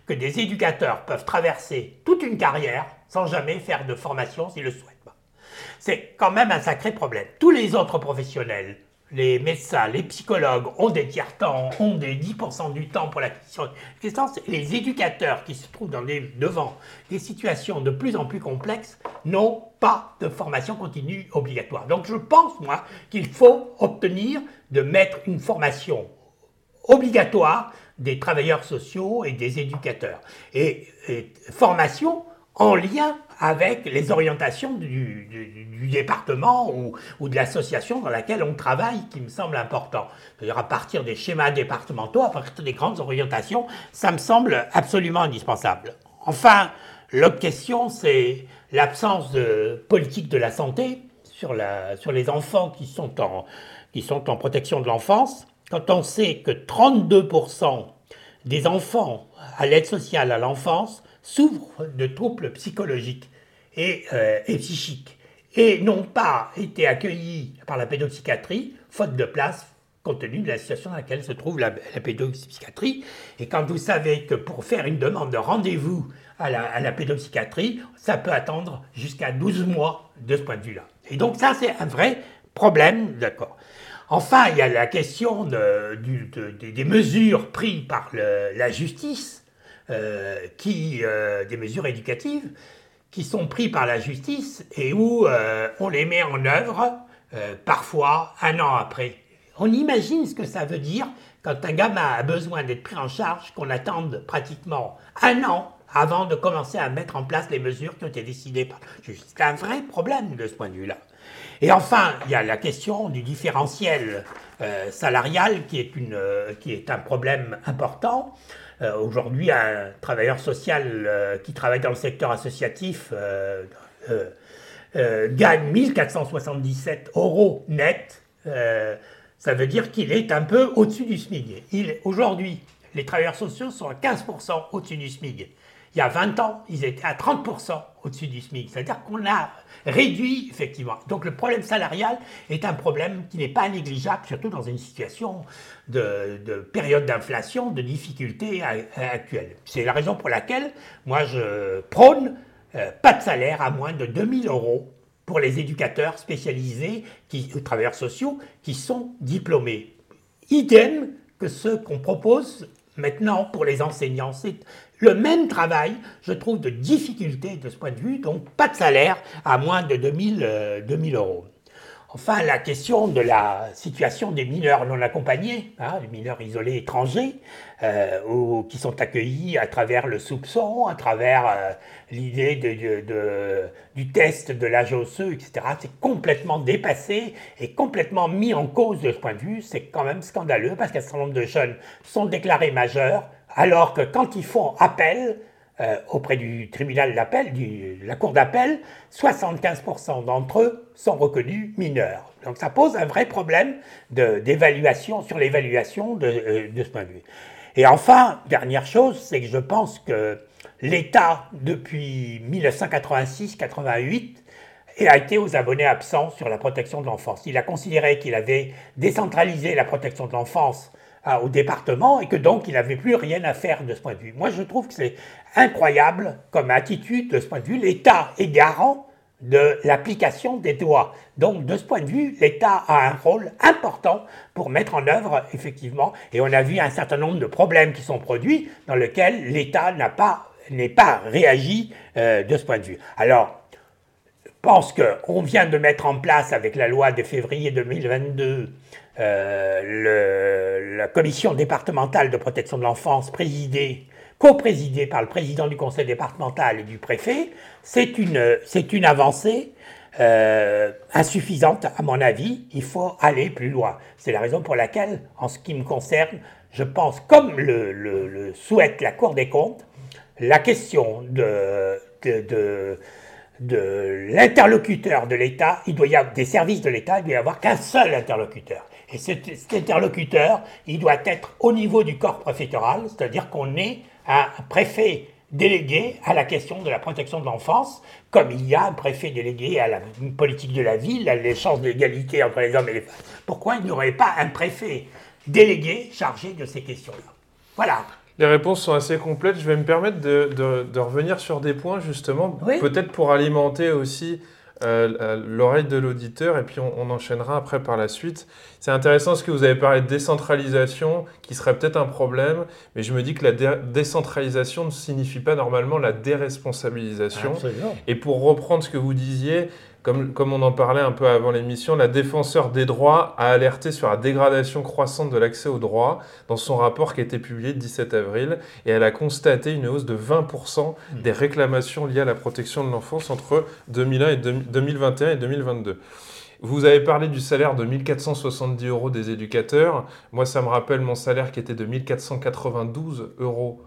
que 0.05 0.13
des 0.13 0.41
éducateurs 0.41 1.07
peuvent 1.07 1.25
traverser 1.25 2.03
toute 2.05 2.23
une 2.23 2.37
carrière 2.37 2.85
sans 3.09 3.27
jamais 3.27 3.59
faire 3.61 3.87
de 3.87 3.95
formation 3.95 4.51
s'ils 4.51 4.65
le 4.65 4.71
souhaitent. 4.71 4.98
C'est 5.79 6.15
quand 6.17 6.31
même 6.31 6.51
un 6.51 6.61
sacré 6.61 6.93
problème. 6.93 7.27
Tous 7.39 7.51
les 7.51 7.75
autres 7.75 7.99
professionnels 7.99 8.79
les 9.11 9.39
médecins, 9.39 9.89
les 9.89 10.03
psychologues 10.03 10.67
ont 10.79 10.91
des 10.91 11.09
tiers-temps, 11.09 11.71
ont 11.81 11.95
des 11.95 12.15
10% 12.15 12.73
du 12.73 12.89
temps 12.89 13.09
pour 13.09 13.21
la 13.21 13.31
question. 13.31 13.69
Les 14.47 14.75
éducateurs 14.75 15.45
qui 15.45 15.55
se 15.55 15.67
trouvent 15.69 15.91
dans 15.91 16.03
devant 16.03 16.77
des 17.11 17.19
situations 17.19 17.81
de 17.81 17.91
plus 17.91 18.17
en 18.17 18.27
plus 18.27 18.41
complexes 18.41 18.99
n'ont 19.25 19.65
pas 19.81 20.17
de 20.21 20.29
formation 20.29 20.77
continue 20.77 21.29
obligatoire. 21.33 21.87
Donc 21.87 22.07
je 22.07 22.17
pense, 22.17 22.61
moi, 22.61 22.85
qu'il 23.11 23.27
faut 23.29 23.75
obtenir 23.79 24.41
de 24.71 24.83
mettre 24.83 25.19
une 25.27 25.39
formation 25.39 26.07
obligatoire 26.85 27.73
des 27.99 28.19
travailleurs 28.19 28.65
sociaux 28.65 29.25
et 29.25 29.33
des 29.33 29.59
éducateurs. 29.59 30.21
Et, 30.53 30.89
et 31.09 31.33
formation 31.51 32.25
en 32.55 32.75
lien 32.75 33.17
avec 33.41 33.85
les 33.85 34.11
orientations 34.11 34.75
du, 34.75 35.29
département 35.91 36.73
ou, 37.21 37.29
de 37.29 37.35
l'association 37.35 38.01
dans 38.01 38.11
laquelle 38.11 38.43
on 38.43 38.55
travaille, 38.55 39.01
qui 39.11 39.21
me 39.21 39.29
semble 39.29 39.57
important. 39.57 40.09
C'est-à-dire 40.37 40.59
à 40.59 40.69
partir 40.69 41.05
des 41.05 41.15
schémas 41.15 41.51
départementaux, 41.51 42.23
à 42.23 42.31
partir 42.31 42.65
des 42.65 42.73
grandes 42.73 43.01
orientations, 43.01 43.67
ça 43.93 44.11
me 44.11 44.19
semble 44.19 44.67
absolument 44.73 45.23
indispensable. 45.23 45.95
Enfin, 46.27 46.71
l'autre 47.13 47.39
question, 47.39 47.89
c'est 47.89 48.47
l'absence 48.73 49.31
de 49.31 49.85
politique 49.89 50.29
de 50.29 50.37
la 50.37 50.51
santé 50.51 51.03
sur, 51.23 51.55
les 51.55 52.31
enfants 52.31 52.71
qui 52.71 52.87
sont 52.87 53.21
en 53.21 54.37
protection 54.37 54.81
de 54.81 54.87
l'enfance. 54.87 55.47
Quand 55.71 55.91
on 55.91 56.03
sait 56.03 56.39
que 56.39 56.51
32% 56.51 57.87
des 58.45 58.67
enfants 58.67 59.27
à 59.57 59.67
l'aide 59.67 59.87
sociale 59.87 60.33
à 60.33 60.39
l'enfance 60.39 61.03
souffrent 61.23 61.87
de 61.97 62.07
troubles 62.07 62.53
psychologiques 62.53 63.31
et, 63.77 64.05
euh, 64.13 64.41
et 64.47 64.59
psychiques 64.59 65.19
et 65.55 65.81
n'ont 65.81 66.05
pas 66.05 66.53
été 66.57 66.87
accueillis 66.87 67.55
par 67.67 67.77
la 67.77 67.87
pédopsychiatrie, 67.87 68.75
faute 68.91 69.17
de 69.17 69.25
place, 69.25 69.67
compte 70.03 70.21
tenu 70.21 70.39
de 70.39 70.49
la 70.49 70.59
situation 70.59 70.91
dans 70.91 70.97
laquelle 70.97 71.25
se 71.25 71.33
trouve 71.33 71.59
la, 71.59 71.71
pédopsychiatrie. 71.71 73.05
Et 73.39 73.49
quand 73.49 73.65
vous 73.65 73.79
savez 73.79 74.25
que 74.25 74.35
pour 74.35 74.65
faire 74.65 74.87
une 74.87 74.99
demande 74.99 75.33
de 75.33 75.37
rendez-vous 75.37 76.09
à 76.39 76.51
la, 76.51 76.93
pédopsychiatrie, 76.93 77.81
ça 77.97 78.17
peut 78.17 78.33
attendre 78.33 78.85
jusqu'à 78.95 79.33
12 79.33 79.67
mois 79.67 80.11
de 80.21 80.37
ce 80.37 80.43
point 80.43 80.57
de 80.57 80.65
vue-là. 80.65 80.87
Et 81.11 81.17
donc 81.17 81.37
ça, 81.37 81.55
c'est 81.59 81.75
un 81.81 81.87
vrai 81.87 82.19
problème, 82.55 83.15
d'accord. 83.19 83.57
Enfin, 84.11 84.49
il 84.51 84.57
y 84.57 84.63
a 84.63 84.69
la 84.69 84.87
question 84.87 85.45
de, 85.45 85.99
des 86.63 86.85
mesures 86.85 87.51
prises 87.51 87.87
par 87.87 88.11
la 88.13 88.71
justice 88.71 89.45
euh, 89.91 90.47
qui, 90.59 91.01
euh, 91.03 91.47
des 91.47 91.57
mesures 91.57 91.87
éducatives 91.87 92.51
qui 93.11 93.25
sont 93.25 93.47
prises 93.47 93.71
par 93.71 93.87
la 93.87 93.99
justice 93.99 94.63
et 94.77 94.93
où 94.93 95.27
euh, 95.27 95.69
on 95.81 95.89
les 95.89 96.05
met 96.05 96.23
en 96.23 96.45
œuvre 96.45 96.93
parfois 97.65 98.35
un 98.43 98.59
an 98.61 98.75
après. 98.75 99.17
On 99.59 99.73
imagine 99.73 100.27
ce 100.27 100.35
que 100.35 100.45
ça 100.45 100.67
veut 100.67 100.79
dire 100.79 101.07
quand 101.43 101.65
un 101.65 101.73
gamin 101.73 102.07
a 102.19 102.23
besoin 102.23 102.65
d'être 102.65 102.83
pris 102.83 102.97
en 102.97 103.09
charge, 103.09 103.55
qu'on 103.55 103.71
attende 103.71 104.25
pratiquement 104.27 104.99
un 105.23 105.43
an 105.45 105.75
avant 105.95 106.27
de 106.27 106.35
commencer 106.35 106.77
à 106.77 106.91
mettre 106.91 107.17
en 107.17 107.25
place 107.25 107.49
les 107.49 107.59
mesures 107.59 107.97
qui 107.97 108.05
ont 108.05 108.09
été 108.09 108.23
décidées 108.23 108.67
par. 108.67 108.81
C'est 109.03 109.41
un 109.43 109.55
vrai 109.55 109.81
problème 109.81 110.37
de 110.37 110.47
ce 110.47 110.53
point 110.53 110.69
de 110.69 110.75
vue-là. 110.75 110.99
Et 111.63 111.73
enfin, 111.73 112.13
il 112.27 112.31
y 112.31 112.35
a 112.35 112.43
la 112.43 112.59
question 112.59 113.09
du 113.09 113.23
différentiel 113.23 114.25
salarial 114.91 115.67
qui 115.67 115.81
est, 115.81 115.97
une, 115.97 116.19
qui 116.61 116.73
est 116.73 116.91
un 116.91 116.99
problème 116.99 117.59
important. 117.65 118.35
Euh, 118.81 118.97
aujourd'hui, 118.97 119.51
un 119.51 119.91
travailleur 120.01 120.39
social 120.39 121.05
euh, 121.07 121.39
qui 121.39 121.53
travaille 121.53 121.81
dans 121.81 121.89
le 121.89 121.97
secteur 121.97 122.31
associatif 122.31 123.13
euh, 123.13 123.65
gagne 125.31 125.71
1477 125.73 127.11
euros 127.15 127.65
net. 127.69 128.23
ça 129.39 129.55
veut 129.55 129.67
dire 129.67 129.91
qu'il 129.91 130.13
est 130.13 130.33
un 130.33 130.43
peu 130.43 130.73
au-dessus 130.77 131.05
du 131.05 131.19
SMIC. 131.19 131.65
Aujourd'hui, 132.05 132.61
les 132.95 133.05
travailleurs 133.05 133.35
sociaux 133.35 133.71
sont 133.71 133.89
à 133.89 133.95
15% 133.95 134.65
au-dessus 134.73 134.97
du 134.97 135.09
SMIC. 135.11 135.55
il 135.95 135.99
y 135.99 136.01
a 136.01 136.09
20 136.09 136.41
ans, 136.41 136.65
ils 136.71 136.85
étaient 136.85 137.05
à 137.05 137.15
30% 137.15 137.83
au-dessus 138.03 138.29
du 138.29 138.41
SMIC. 138.41 138.71
C'est-à-dire 138.71 139.03
qu'on 139.05 139.27
a 139.27 139.51
réduit, 139.87 140.49
effectivement. 140.51 140.99
Donc 141.09 141.25
le 141.25 141.35
problème 141.35 141.63
salarial 141.63 142.19
est 142.51 142.65
un 142.65 142.75
problème 142.75 143.25
qui 143.31 143.39
n'est 143.39 143.49
pas 143.49 143.69
négligeable, 143.69 144.27
surtout 144.27 144.49
dans 144.49 144.63
une 144.63 144.79
situation 144.79 145.45
de, 145.89 146.69
période 146.73 147.07
d'inflation, 147.07 147.71
de 147.71 147.83
difficulté 147.83 148.63
actuelle. 148.63 149.57
C'est 149.65 149.85
la 149.85 149.93
raison 149.93 150.15
pour 150.15 150.29
laquelle 150.29 150.73
moi 151.07 151.25
je 151.25 151.81
prône 151.91 152.37
euh, 152.75 152.91
pas 153.03 153.15
de 153.15 153.23
salaire 153.23 153.63
à 153.63 153.71
moins 153.71 153.93
de 153.93 154.05
2000 154.05 154.49
euros 154.49 154.93
pour 155.25 155.41
les 155.41 155.59
éducateurs 155.59 156.19
spécialisés, 156.19 157.05
qui, 157.29 157.49
travailleurs 157.63 157.95
sociaux, 157.95 158.39
qui 158.63 158.75
sont 158.75 159.15
diplômés. 159.21 159.95
Idem 160.51 161.09
que 161.39 161.49
ceux 161.49 161.79
qu'on 161.79 161.99
propose 161.99 162.69
maintenant 162.99 163.45
pour 163.45 163.65
les 163.65 163.81
enseignants. 163.83 164.33
C'est 164.33 164.57
le 164.99 165.15
même 165.15 165.49
travail, 165.49 165.95
je 166.23 166.33
trouve, 166.33 166.61
de 166.61 166.71
difficulté 166.71 167.57
de 167.57 167.69
ce 167.69 167.77
point 167.77 167.93
de 167.93 168.01
vue, 168.01 168.19
donc 168.19 168.49
pas 168.51 168.69
de 168.69 168.75
salaire 168.75 169.17
à 169.45 169.59
moins 169.59 169.83
de 169.83 169.97
2000, 169.97 170.85
2000 170.87 171.15
euh, 171.15 171.19
euros. 171.19 171.45
Enfin, 172.11 172.43
la 172.43 172.59
question 172.59 173.07
de 173.07 173.21
la 173.21 173.69
situation 173.75 174.33
des 174.33 174.47
mineurs 174.47 174.87
non 174.87 175.03
accompagnés, 175.03 175.75
hein, 175.79 175.99
les 176.01 176.09
mineurs 176.09 176.41
isolés 176.41 176.77
étrangers, 176.77 177.35
euh, 177.83 178.23
ou, 178.27 178.63
qui 178.63 178.79
sont 178.79 178.99
accueillis 179.03 179.59
à 179.59 179.67
travers 179.67 180.07
le 180.07 180.19
soupçon, 180.19 180.87
à 180.87 180.95
travers 180.95 181.47
euh, 181.47 181.73
l'idée 182.11 182.57
de, 182.57 183.69
du 183.95 184.11
test 184.11 184.53
de 184.53 184.67
l'âge 184.67 184.95
osseux, 184.95 185.35
etc. 185.35 185.67
C'est 185.81 186.01
complètement 186.01 186.59
dépassé 186.59 187.35
et 187.61 187.75
complètement 187.75 188.27
mis 188.27 188.55
en 188.55 188.67
cause 188.67 189.03
de 189.03 189.13
ce 189.13 189.19
point 189.19 189.35
de 189.35 189.41
vue. 189.41 189.61
C'est 189.61 189.83
quand 189.83 190.05
même 190.05 190.23
scandaleux 190.23 190.77
parce 190.79 190.93
qu'un 190.93 191.03
certain 191.03 191.19
nombre 191.19 191.35
de 191.35 191.43
jeunes 191.43 191.77
sont 192.05 192.25
déclarés 192.25 192.71
majeurs, 192.71 193.29
alors 193.55 193.93
que 193.93 194.01
quand 194.01 194.35
ils 194.35 194.47
font 194.47 194.75
appel, 194.79 195.41
euh, 195.81 195.97
auprès 196.09 196.37
du 196.37 196.71
tribunal 196.71 197.15
d'appel, 197.15 197.53
de 197.53 198.05
la 198.05 198.17
cour 198.17 198.33
d'appel, 198.33 198.81
75% 199.13 200.25
d'entre 200.25 200.61
eux 200.61 200.91
sont 200.97 201.17
reconnus 201.17 201.71
mineurs. 201.79 202.33
Donc 202.45 202.57
ça 202.57 202.69
pose 202.69 202.97
un 202.97 203.07
vrai 203.07 203.27
problème 203.27 203.77
d'évaluation 204.11 205.23
sur 205.23 205.39
l'évaluation 205.39 206.19
euh, 206.21 206.69
de, 206.69 206.83
ce 206.83 206.89
point 206.89 207.05
de 207.05 207.11
vue. 207.11 207.23
Et 207.77 207.87
enfin, 207.87 208.41
dernière 208.49 208.87
chose, 208.87 209.21
c'est 209.21 209.41
que 209.41 209.47
je 209.47 209.59
pense 209.59 210.01
que 210.01 210.41
l'État, 210.83 211.45
depuis 211.53 212.43
1986-88, 212.51 214.35
a 215.07 215.17
été 215.17 215.39
aux 215.39 215.55
abonnés 215.55 215.87
absents 215.87 216.31
sur 216.31 216.49
la 216.49 216.59
protection 216.59 217.03
de 217.03 217.07
l'enfance. 217.07 217.43
Il 217.47 217.57
a 217.57 217.63
considéré 217.63 218.19
qu'il 218.19 218.35
avait 218.35 218.73
décentralisé 218.97 219.77
la 219.77 219.85
protection 219.85 220.27
de 220.27 220.33
l'enfance 220.33 220.91
au 221.43 221.49
département 221.49 222.21
et 222.21 222.27
que 222.27 222.37
donc 222.37 222.69
il 222.69 222.75
n'avait 222.75 222.97
plus 222.97 223.15
rien 223.15 223.43
à 223.45 223.55
faire 223.55 223.83
de 223.83 223.95
ce 223.95 224.01
point 224.01 224.15
de 224.15 224.19
vue. 224.19 224.33
Moi, 224.37 224.51
je 224.51 224.63
trouve 224.63 224.89
que 224.89 224.95
c'est 224.95 225.15
incroyable 225.57 226.39
comme 226.51 226.71
attitude 226.71 227.31
de 227.31 227.41
ce 227.41 227.47
point 227.47 227.61
de 227.61 227.67
vue. 227.67 227.79
L'État 227.79 228.33
est 228.39 228.49
garant 228.49 229.09
de 229.41 229.79
l'application 229.85 230.57
des 230.57 230.75
lois. 230.75 231.15
Donc, 231.37 231.65
de 231.65 231.77
ce 231.77 231.85
point 231.85 232.01
de 232.01 232.07
vue, 232.07 232.37
l'État 232.41 232.83
a 232.89 233.09
un 233.09 233.15
rôle 233.15 233.53
important 233.61 234.25
pour 234.55 234.69
mettre 234.69 234.95
en 234.95 235.07
œuvre, 235.07 235.45
effectivement, 235.53 236.13
et 236.33 236.41
on 236.41 236.47
a 236.47 236.63
vu 236.63 236.79
un 236.81 236.91
certain 236.91 237.17
nombre 237.17 237.39
de 237.39 237.47
problèmes 237.47 237.93
qui 237.93 238.03
sont 238.03 238.19
produits 238.19 238.69
dans 238.87 238.97
lesquels 238.97 239.45
l'État 239.53 239.93
n'a 239.93 240.09
pas, 240.09 240.51
n'est 240.71 240.89
pas 240.89 241.23
réagi 241.27 241.93
euh, 242.17 242.43
de 242.43 242.57
ce 242.57 242.65
point 242.65 242.79
de 242.79 242.85
vue. 242.85 242.99
Alors, 243.17 243.61
je 244.45 244.51
pense 244.61 244.93
qu'on 244.93 245.43
vient 245.43 245.67
de 245.67 245.79
mettre 245.79 246.07
en 246.07 246.17
place, 246.19 246.53
avec 246.53 246.75
la 246.75 246.89
loi 246.89 247.13
de 247.13 247.23
février 247.23 247.71
2022, 247.71 248.71
euh, 249.19 250.97
la 250.97 251.09
commission 251.09 251.55
départementale 251.55 252.31
de 252.31 252.37
protection 252.37 252.79
de 252.79 252.83
l'enfance 252.85 253.31
présidée, 253.31 254.07
co-présidée 254.39 255.07
par 255.07 255.23
le 255.23 255.29
président 255.29 255.67
du 255.67 255.77
conseil 255.77 256.07
départemental 256.07 256.81
et 256.81 256.83
du 256.85 256.99
préfet, 256.99 257.51
c'est 257.83 258.17
une, 258.19 259.05
avancée 259.05 259.73
euh, 260.21 260.93
insuffisante 261.15 261.87
à 261.97 262.03
mon 262.03 262.21
avis. 262.21 262.67
Il 262.73 262.83
faut 262.83 263.17
aller 263.21 263.51
plus 263.51 263.71
loin. 263.71 263.99
C'est 264.17 264.33
la 264.33 264.41
raison 264.41 264.61
pour 264.63 264.77
laquelle, 264.77 265.23
en 265.39 265.49
ce 265.49 265.59
qui 265.59 265.75
me 265.75 265.83
concerne, 265.83 266.39
je 266.71 266.85
pense, 266.85 267.21
comme 267.21 267.59
le, 267.59 268.53
souhaite 268.55 269.01
la 269.01 269.13
Cour 269.13 269.35
des 269.35 269.49
comptes, 269.49 269.85
la 270.39 270.61
question 270.61 271.23
de, 271.23 272.01
de, 272.23 272.99
de 273.61 274.29
l'interlocuteur 274.31 275.27
de 275.27 275.35
l'État, 275.35 275.83
il 275.87 275.97
doit 275.97 276.07
y 276.07 276.15
avoir 276.15 276.33
des 276.33 276.45
services 276.45 276.81
de 276.81 276.91
l'État, 276.91 277.19
il 277.19 277.25
doit 277.25 277.33
y 277.33 277.37
avoir 277.37 277.59
qu'un 277.59 277.77
seul 277.77 278.15
interlocuteur. 278.15 278.87
Et 279.13 279.19
cet, 279.19 279.73
interlocuteur, 279.73 280.61
il 280.87 280.99
doit 280.99 281.21
être 281.25 281.55
au 281.61 281.73
niveau 281.73 282.03
du 282.03 282.19
corps 282.19 282.41
préfectoral, 282.41 283.03
c'est-à-dire 283.09 283.49
qu'on 283.49 283.77
est 283.77 284.01
un 284.27 284.47
préfet 284.69 285.29
délégué 285.51 286.17
à 286.25 286.35
la 286.35 286.45
question 286.45 286.83
de 286.83 286.91
la 286.91 286.99
protection 286.99 287.41
de 287.41 287.47
l'enfance, 287.47 288.03
comme 288.31 288.51
il 288.51 288.67
y 288.67 288.75
a 288.75 288.85
un 288.85 288.93
préfet 288.93 289.31
délégué 289.31 289.81
à 289.81 289.89
la 289.89 290.01
politique 290.37 290.75
de 290.75 290.83
la 290.83 290.99
ville, 290.99 291.27
à 291.29 291.37
les 291.37 291.55
chances 291.55 291.81
d'égalité 291.81 292.43
entre 292.43 292.61
les 292.61 292.75
hommes 292.75 292.89
et 292.91 292.95
les 292.95 293.01
femmes. 293.01 293.17
Pourquoi 293.47 293.77
il 293.77 293.85
n'y 293.85 293.91
aurait 293.91 294.13
pas 294.13 294.35
un 294.39 294.49
préfet 294.49 295.07
délégué 295.47 296.11
chargé 296.13 296.53
de 296.53 296.67
ces 296.67 296.83
questions-là? 296.83 297.33
Voilà. 297.77 298.05
Les 298.39 298.47
réponses 298.47 298.83
sont 298.83 298.93
assez 298.93 299.17
complètes. 299.17 299.59
Je 299.59 299.67
vais 299.67 299.77
me 299.77 299.85
permettre 299.85 300.21
de, 300.21 300.99
revenir 300.99 301.41
sur 301.41 301.61
des 301.61 301.75
points, 301.75 302.01
justement, 302.01 302.51
peut-être 302.81 303.11
pour 303.11 303.33
alimenter 303.33 303.91
aussi 303.91 304.41
euh, 304.85 305.43
l'oreille 305.47 305.85
de 305.85 305.97
l'auditeur 305.97 306.57
et 306.57 306.65
puis 306.65 306.79
on, 306.81 307.11
enchaînera 307.11 307.57
après 307.57 307.83
par 307.83 307.97
la 307.97 308.07
suite. 308.07 308.47
C'est 308.81 308.91
intéressant 308.91 309.35
ce 309.35 309.43
que 309.43 309.51
vous 309.51 309.65
avez 309.65 309.75
parlé 309.75 310.01
de 310.01 310.07
décentralisation 310.07 311.25
qui 311.43 311.55
serait 311.55 311.79
peut-être 311.79 311.97
un 311.97 312.07
problème, 312.07 312.65
mais 312.95 313.03
je 313.03 313.13
me 313.13 313.23
dis 313.23 313.35
que 313.35 313.45
la 313.45 313.77
décentralisation 313.77 314.85
ne 314.85 314.91
signifie 314.91 315.41
pas 315.41 315.57
normalement 315.57 315.99
la 315.99 316.13
déresponsabilisation. 316.13 317.55
Et 318.07 318.15
pour 318.15 318.43
reprendre 318.43 318.85
ce 318.85 318.91
que 318.91 318.99
vous 318.99 319.15
disiez, 319.15 319.69
comme, 320.35 320.53
on 320.53 320.63
en 320.63 320.73
parlait 320.73 321.01
un 321.01 321.13
peu 321.13 321.27
avant 321.27 321.51
l'émission, 321.51 321.97
la 321.97 322.09
défenseur 322.09 322.71
des 322.71 322.87
droits 322.87 323.35
a 323.39 323.51
alerté 323.51 323.93
sur 323.93 324.09
la 324.09 324.17
dégradation 324.17 324.83
croissante 324.83 325.31
de 325.31 325.39
l'accès 325.39 325.69
aux 325.69 325.79
droits 325.79 326.21
dans 326.49 326.57
son 326.57 326.77
rapport 326.77 327.15
qui 327.15 327.21
a 327.21 327.25
été 327.25 327.39
publié 327.39 327.73
le 327.73 327.79
17 327.79 328.15
avril 328.15 328.59
et 328.87 328.91
elle 328.91 329.03
a 329.03 329.11
constaté 329.11 329.73
une 329.73 329.87
hausse 329.87 330.05
de 330.05 330.17
20% 330.17 330.95
mmh. 330.95 331.23
des 331.23 331.33
réclamations 331.33 332.07
liées 332.07 332.21
à 332.21 332.25
la 332.25 332.35
protection 332.35 332.85
de 332.85 332.91
l'enfance 332.91 333.31
entre 333.31 333.65
2001 333.89 334.29
et 334.29 334.37
2021 334.37 335.31
et 335.31 335.37
2022. 335.37 335.99
Vous 336.61 336.85
avez 336.85 337.01
parlé 337.01 337.29
du 337.29 337.39
salaire 337.39 337.77
de 337.77 337.85
1470 337.85 338.87
euros 338.89 339.11
des 339.11 339.31
éducateurs. 339.31 340.07
Moi, 340.33 340.45
ça 340.45 340.61
me 340.61 340.67
rappelle 340.67 341.01
mon 341.01 341.15
salaire 341.15 341.53
qui 341.53 341.61
était 341.61 341.75
de 341.75 341.85
1492 341.85 343.31
euros 343.39 343.81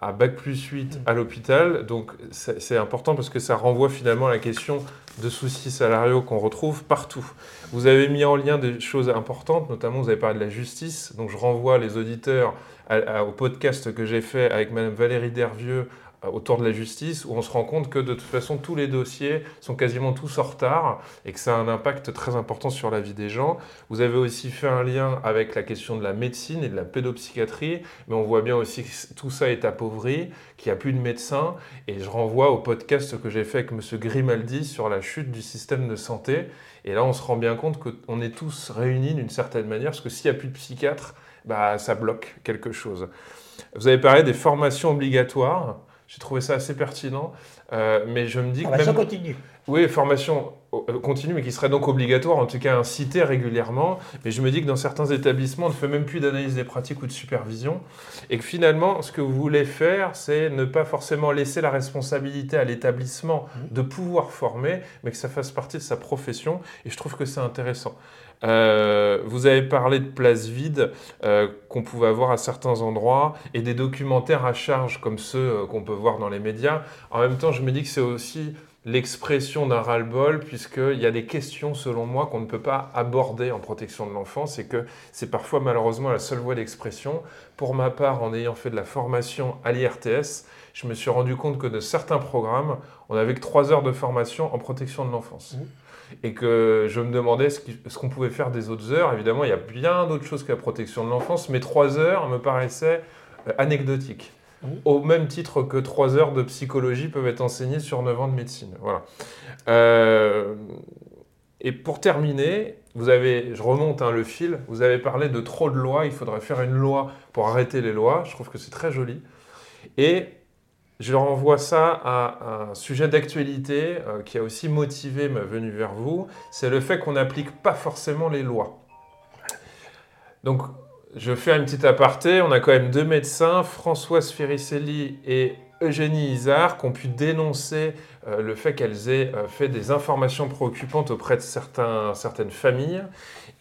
à 0.00 0.12
Bac 0.12 0.36
plus 0.36 0.62
8 0.62 1.00
à 1.06 1.12
l'hôpital. 1.12 1.86
Donc 1.86 2.12
c'est 2.30 2.76
important 2.76 3.14
parce 3.14 3.28
que 3.28 3.38
ça 3.38 3.56
renvoie 3.56 3.88
finalement 3.88 4.28
à 4.28 4.30
la 4.30 4.38
question 4.38 4.84
de 5.22 5.28
soucis 5.28 5.70
salariaux 5.70 6.22
qu'on 6.22 6.38
retrouve 6.38 6.84
partout. 6.84 7.24
Vous 7.72 7.86
avez 7.86 8.08
mis 8.08 8.24
en 8.24 8.36
lien 8.36 8.58
des 8.58 8.80
choses 8.80 9.10
importantes, 9.10 9.68
notamment 9.68 10.00
vous 10.00 10.08
avez 10.08 10.18
parlé 10.18 10.38
de 10.38 10.44
la 10.44 10.50
justice. 10.50 11.14
Donc 11.16 11.30
je 11.30 11.36
renvoie 11.36 11.78
les 11.78 11.96
auditeurs 11.96 12.54
au 12.90 13.32
podcast 13.32 13.94
que 13.94 14.04
j'ai 14.04 14.20
fait 14.20 14.50
avec 14.50 14.72
Madame 14.72 14.94
Valérie 14.94 15.30
Dervieux 15.30 15.88
autour 16.28 16.58
de 16.58 16.64
la 16.64 16.72
justice, 16.72 17.24
où 17.24 17.32
on 17.32 17.42
se 17.42 17.50
rend 17.50 17.64
compte 17.64 17.88
que 17.88 17.98
de 17.98 18.12
toute 18.12 18.22
façon 18.22 18.58
tous 18.58 18.74
les 18.74 18.88
dossiers 18.88 19.42
sont 19.60 19.74
quasiment 19.74 20.12
tous 20.12 20.38
en 20.38 20.42
retard 20.42 21.02
et 21.24 21.32
que 21.32 21.40
ça 21.40 21.56
a 21.56 21.58
un 21.58 21.68
impact 21.68 22.12
très 22.12 22.36
important 22.36 22.70
sur 22.70 22.90
la 22.90 23.00
vie 23.00 23.14
des 23.14 23.28
gens. 23.28 23.58
Vous 23.88 24.00
avez 24.00 24.16
aussi 24.16 24.50
fait 24.50 24.68
un 24.68 24.82
lien 24.82 25.20
avec 25.24 25.54
la 25.54 25.62
question 25.62 25.96
de 25.96 26.02
la 26.02 26.12
médecine 26.12 26.62
et 26.62 26.68
de 26.68 26.76
la 26.76 26.84
pédopsychiatrie, 26.84 27.82
mais 28.08 28.14
on 28.14 28.22
voit 28.22 28.42
bien 28.42 28.56
aussi 28.56 28.84
que 28.84 29.14
tout 29.14 29.30
ça 29.30 29.48
est 29.48 29.64
appauvri, 29.64 30.30
qu'il 30.56 30.70
n'y 30.70 30.74
a 30.74 30.76
plus 30.76 30.92
de 30.92 31.00
médecins, 31.00 31.56
et 31.88 31.98
je 31.98 32.08
renvoie 32.08 32.50
au 32.50 32.58
podcast 32.58 33.20
que 33.20 33.30
j'ai 33.30 33.44
fait 33.44 33.58
avec 33.58 33.72
M. 33.72 33.80
Grimaldi 33.98 34.64
sur 34.64 34.88
la 34.88 35.00
chute 35.00 35.30
du 35.30 35.42
système 35.42 35.88
de 35.88 35.96
santé, 35.96 36.46
et 36.84 36.92
là 36.92 37.04
on 37.04 37.12
se 37.12 37.22
rend 37.22 37.36
bien 37.36 37.56
compte 37.56 37.78
qu'on 37.78 38.20
est 38.20 38.36
tous 38.36 38.70
réunis 38.70 39.14
d'une 39.14 39.30
certaine 39.30 39.66
manière, 39.66 39.90
parce 39.90 40.00
que 40.00 40.10
s'il 40.10 40.30
n'y 40.30 40.36
a 40.36 40.38
plus 40.38 40.48
de 40.48 40.54
psychiatres, 40.54 41.14
bah, 41.46 41.78
ça 41.78 41.94
bloque 41.94 42.36
quelque 42.44 42.72
chose. 42.72 43.08
Vous 43.74 43.88
avez 43.88 43.98
parlé 43.98 44.22
des 44.22 44.34
formations 44.34 44.90
obligatoires. 44.90 45.80
J'ai 46.10 46.18
trouvé 46.18 46.40
ça 46.40 46.54
assez 46.54 46.74
pertinent. 46.74 47.32
Euh, 47.72 48.04
mais 48.08 48.26
je 48.26 48.40
me 48.40 48.50
dis 48.50 48.62
formation 48.64 48.94
continue. 48.94 49.36
Oui, 49.68 49.88
formation 49.88 50.52
euh, 50.72 50.98
continue, 50.98 51.34
mais 51.34 51.42
qui 51.42 51.52
serait 51.52 51.68
donc 51.68 51.86
obligatoire, 51.86 52.38
en 52.38 52.46
tout 52.46 52.58
cas 52.58 52.76
incitée 52.76 53.22
régulièrement. 53.22 54.00
Mais 54.24 54.32
je 54.32 54.42
me 54.42 54.50
dis 54.50 54.60
que 54.60 54.66
dans 54.66 54.74
certains 54.74 55.06
établissements, 55.06 55.66
on 55.66 55.68
ne 55.68 55.74
fait 55.74 55.86
même 55.86 56.04
plus 56.04 56.18
d'analyse 56.18 56.56
des 56.56 56.64
pratiques 56.64 57.00
ou 57.00 57.06
de 57.06 57.12
supervision. 57.12 57.80
Et 58.28 58.38
que 58.38 58.44
finalement, 58.44 59.02
ce 59.02 59.12
que 59.12 59.20
vous 59.20 59.32
voulez 59.32 59.64
faire, 59.64 60.16
c'est 60.16 60.50
ne 60.50 60.64
pas 60.64 60.84
forcément 60.84 61.30
laisser 61.30 61.60
la 61.60 61.70
responsabilité 61.70 62.56
à 62.56 62.64
l'établissement 62.64 63.46
mmh. 63.46 63.72
de 63.72 63.82
pouvoir 63.82 64.32
former, 64.32 64.80
mais 65.04 65.12
que 65.12 65.16
ça 65.16 65.28
fasse 65.28 65.52
partie 65.52 65.76
de 65.76 65.82
sa 65.82 65.96
profession. 65.96 66.60
Et 66.84 66.90
je 66.90 66.96
trouve 66.96 67.14
que 67.14 67.24
c'est 67.24 67.38
intéressant. 67.38 67.94
Euh, 68.42 69.20
vous 69.24 69.46
avez 69.46 69.62
parlé 69.62 69.98
de 69.98 70.08
places 70.08 70.46
vides 70.46 70.92
euh, 71.24 71.48
qu'on 71.68 71.82
pouvait 71.82 72.08
avoir 72.08 72.30
à 72.30 72.36
certains 72.36 72.80
endroits 72.80 73.34
et 73.52 73.60
des 73.60 73.74
documentaires 73.74 74.46
à 74.46 74.54
charge 74.54 75.00
comme 75.00 75.18
ceux 75.18 75.38
euh, 75.38 75.66
qu'on 75.66 75.82
peut 75.82 75.92
voir 75.92 76.18
dans 76.18 76.28
les 76.28 76.38
médias. 76.38 76.82
En 77.10 77.20
même 77.20 77.36
temps, 77.36 77.52
je 77.52 77.62
me 77.62 77.70
dis 77.70 77.82
que 77.82 77.88
c'est 77.88 78.00
aussi 78.00 78.54
l'expression 78.86 79.66
d'un 79.66 79.82
ras-le-bol, 79.82 80.40
puisqu'il 80.40 80.98
y 80.98 81.04
a 81.04 81.10
des 81.10 81.26
questions, 81.26 81.74
selon 81.74 82.06
moi, 82.06 82.28
qu'on 82.32 82.40
ne 82.40 82.46
peut 82.46 82.60
pas 82.60 82.90
aborder 82.94 83.50
en 83.50 83.58
protection 83.58 84.06
de 84.06 84.14
l'enfance, 84.14 84.58
et 84.58 84.66
que 84.66 84.86
c'est 85.12 85.30
parfois 85.30 85.60
malheureusement 85.60 86.08
la 86.10 86.18
seule 86.18 86.38
voie 86.38 86.54
d'expression. 86.54 87.22
Pour 87.58 87.74
ma 87.74 87.90
part, 87.90 88.22
en 88.22 88.32
ayant 88.32 88.54
fait 88.54 88.70
de 88.70 88.76
la 88.76 88.84
formation 88.84 89.56
à 89.64 89.72
l'IRTS, 89.72 90.46
je 90.72 90.86
me 90.86 90.94
suis 90.94 91.10
rendu 91.10 91.36
compte 91.36 91.58
que 91.58 91.66
de 91.66 91.80
certains 91.80 92.18
programmes, 92.18 92.78
on 93.10 93.16
n'avait 93.16 93.34
que 93.34 93.40
trois 93.40 93.70
heures 93.70 93.82
de 93.82 93.92
formation 93.92 94.54
en 94.54 94.58
protection 94.58 95.04
de 95.04 95.10
l'enfance. 95.10 95.56
Mmh. 95.58 95.64
Et 96.22 96.34
que 96.34 96.86
je 96.88 97.00
me 97.00 97.12
demandais 97.12 97.50
ce 97.50 97.98
qu'on 97.98 98.08
pouvait 98.08 98.30
faire 98.30 98.50
des 98.50 98.70
autres 98.70 98.92
heures. 98.92 99.12
Évidemment, 99.12 99.44
il 99.44 99.50
y 99.50 99.52
a 99.52 99.56
bien 99.56 100.06
d'autres 100.06 100.24
choses 100.24 100.42
que 100.42 100.52
la 100.52 100.58
protection 100.58 101.04
de 101.04 101.10
l'enfance, 101.10 101.48
mais 101.48 101.60
trois 101.60 101.98
heures 101.98 102.28
me 102.28 102.38
paraissaient 102.38 103.02
euh, 103.48 103.52
anecdotiques. 103.58 104.32
Mmh. 104.62 104.68
Au 104.84 105.02
même 105.02 105.26
titre 105.28 105.62
que 105.62 105.78
trois 105.78 106.16
heures 106.16 106.32
de 106.32 106.42
psychologie 106.42 107.08
peuvent 107.08 107.26
être 107.26 107.40
enseignées 107.40 107.80
sur 107.80 108.02
9 108.02 108.20
ans 108.20 108.28
de 108.28 108.34
médecine. 108.34 108.74
Voilà. 108.80 109.04
Euh, 109.68 110.54
et 111.60 111.72
pour 111.72 112.00
terminer, 112.00 112.76
vous 112.94 113.08
avez, 113.08 113.54
je 113.54 113.62
remonte 113.62 114.02
hein, 114.02 114.10
le 114.10 114.24
fil, 114.24 114.58
vous 114.68 114.82
avez 114.82 114.98
parlé 114.98 115.28
de 115.28 115.40
trop 115.40 115.70
de 115.70 115.76
lois, 115.76 116.06
il 116.06 116.12
faudrait 116.12 116.40
faire 116.40 116.62
une 116.62 116.74
loi 116.74 117.12
pour 117.32 117.48
arrêter 117.48 117.80
les 117.80 117.92
lois, 117.92 118.24
je 118.26 118.32
trouve 118.32 118.48
que 118.48 118.58
c'est 118.58 118.70
très 118.70 118.90
joli. 118.90 119.20
Et 119.96 120.26
je 121.00 121.14
renvoie 121.14 121.56
ça 121.56 121.98
à 122.04 122.68
un 122.70 122.74
sujet 122.74 123.08
d'actualité 123.08 123.98
euh, 124.06 124.22
qui 124.22 124.36
a 124.36 124.42
aussi 124.42 124.68
motivé 124.68 125.30
ma 125.30 125.40
venue 125.40 125.70
vers 125.70 125.94
vous, 125.94 126.28
c'est 126.50 126.68
le 126.68 126.78
fait 126.80 126.98
qu'on 126.98 127.12
n'applique 127.12 127.50
pas 127.62 127.72
forcément 127.72 128.28
les 128.28 128.42
lois. 128.42 128.78
Donc, 130.44 130.60
je 131.16 131.34
fais 131.34 131.52
un 131.52 131.64
petit 131.64 131.84
aparté, 131.86 132.42
on 132.42 132.52
a 132.52 132.60
quand 132.60 132.72
même 132.72 132.90
deux 132.90 133.04
médecins, 133.04 133.62
Françoise 133.62 134.30
Ferricelli 134.30 135.18
et 135.26 135.54
Eugénie 135.80 136.32
Isard, 136.32 136.76
qui 136.76 136.84
ont 136.84 136.92
pu 136.92 137.08
dénoncer 137.08 137.94
euh, 138.28 138.42
le 138.42 138.54
fait 138.54 138.74
qu'elles 138.74 139.08
aient 139.08 139.32
euh, 139.34 139.48
fait 139.48 139.68
des 139.68 139.90
informations 139.90 140.48
préoccupantes 140.48 141.10
auprès 141.10 141.38
de 141.38 141.42
certaines 141.42 142.50
familles. 142.50 143.02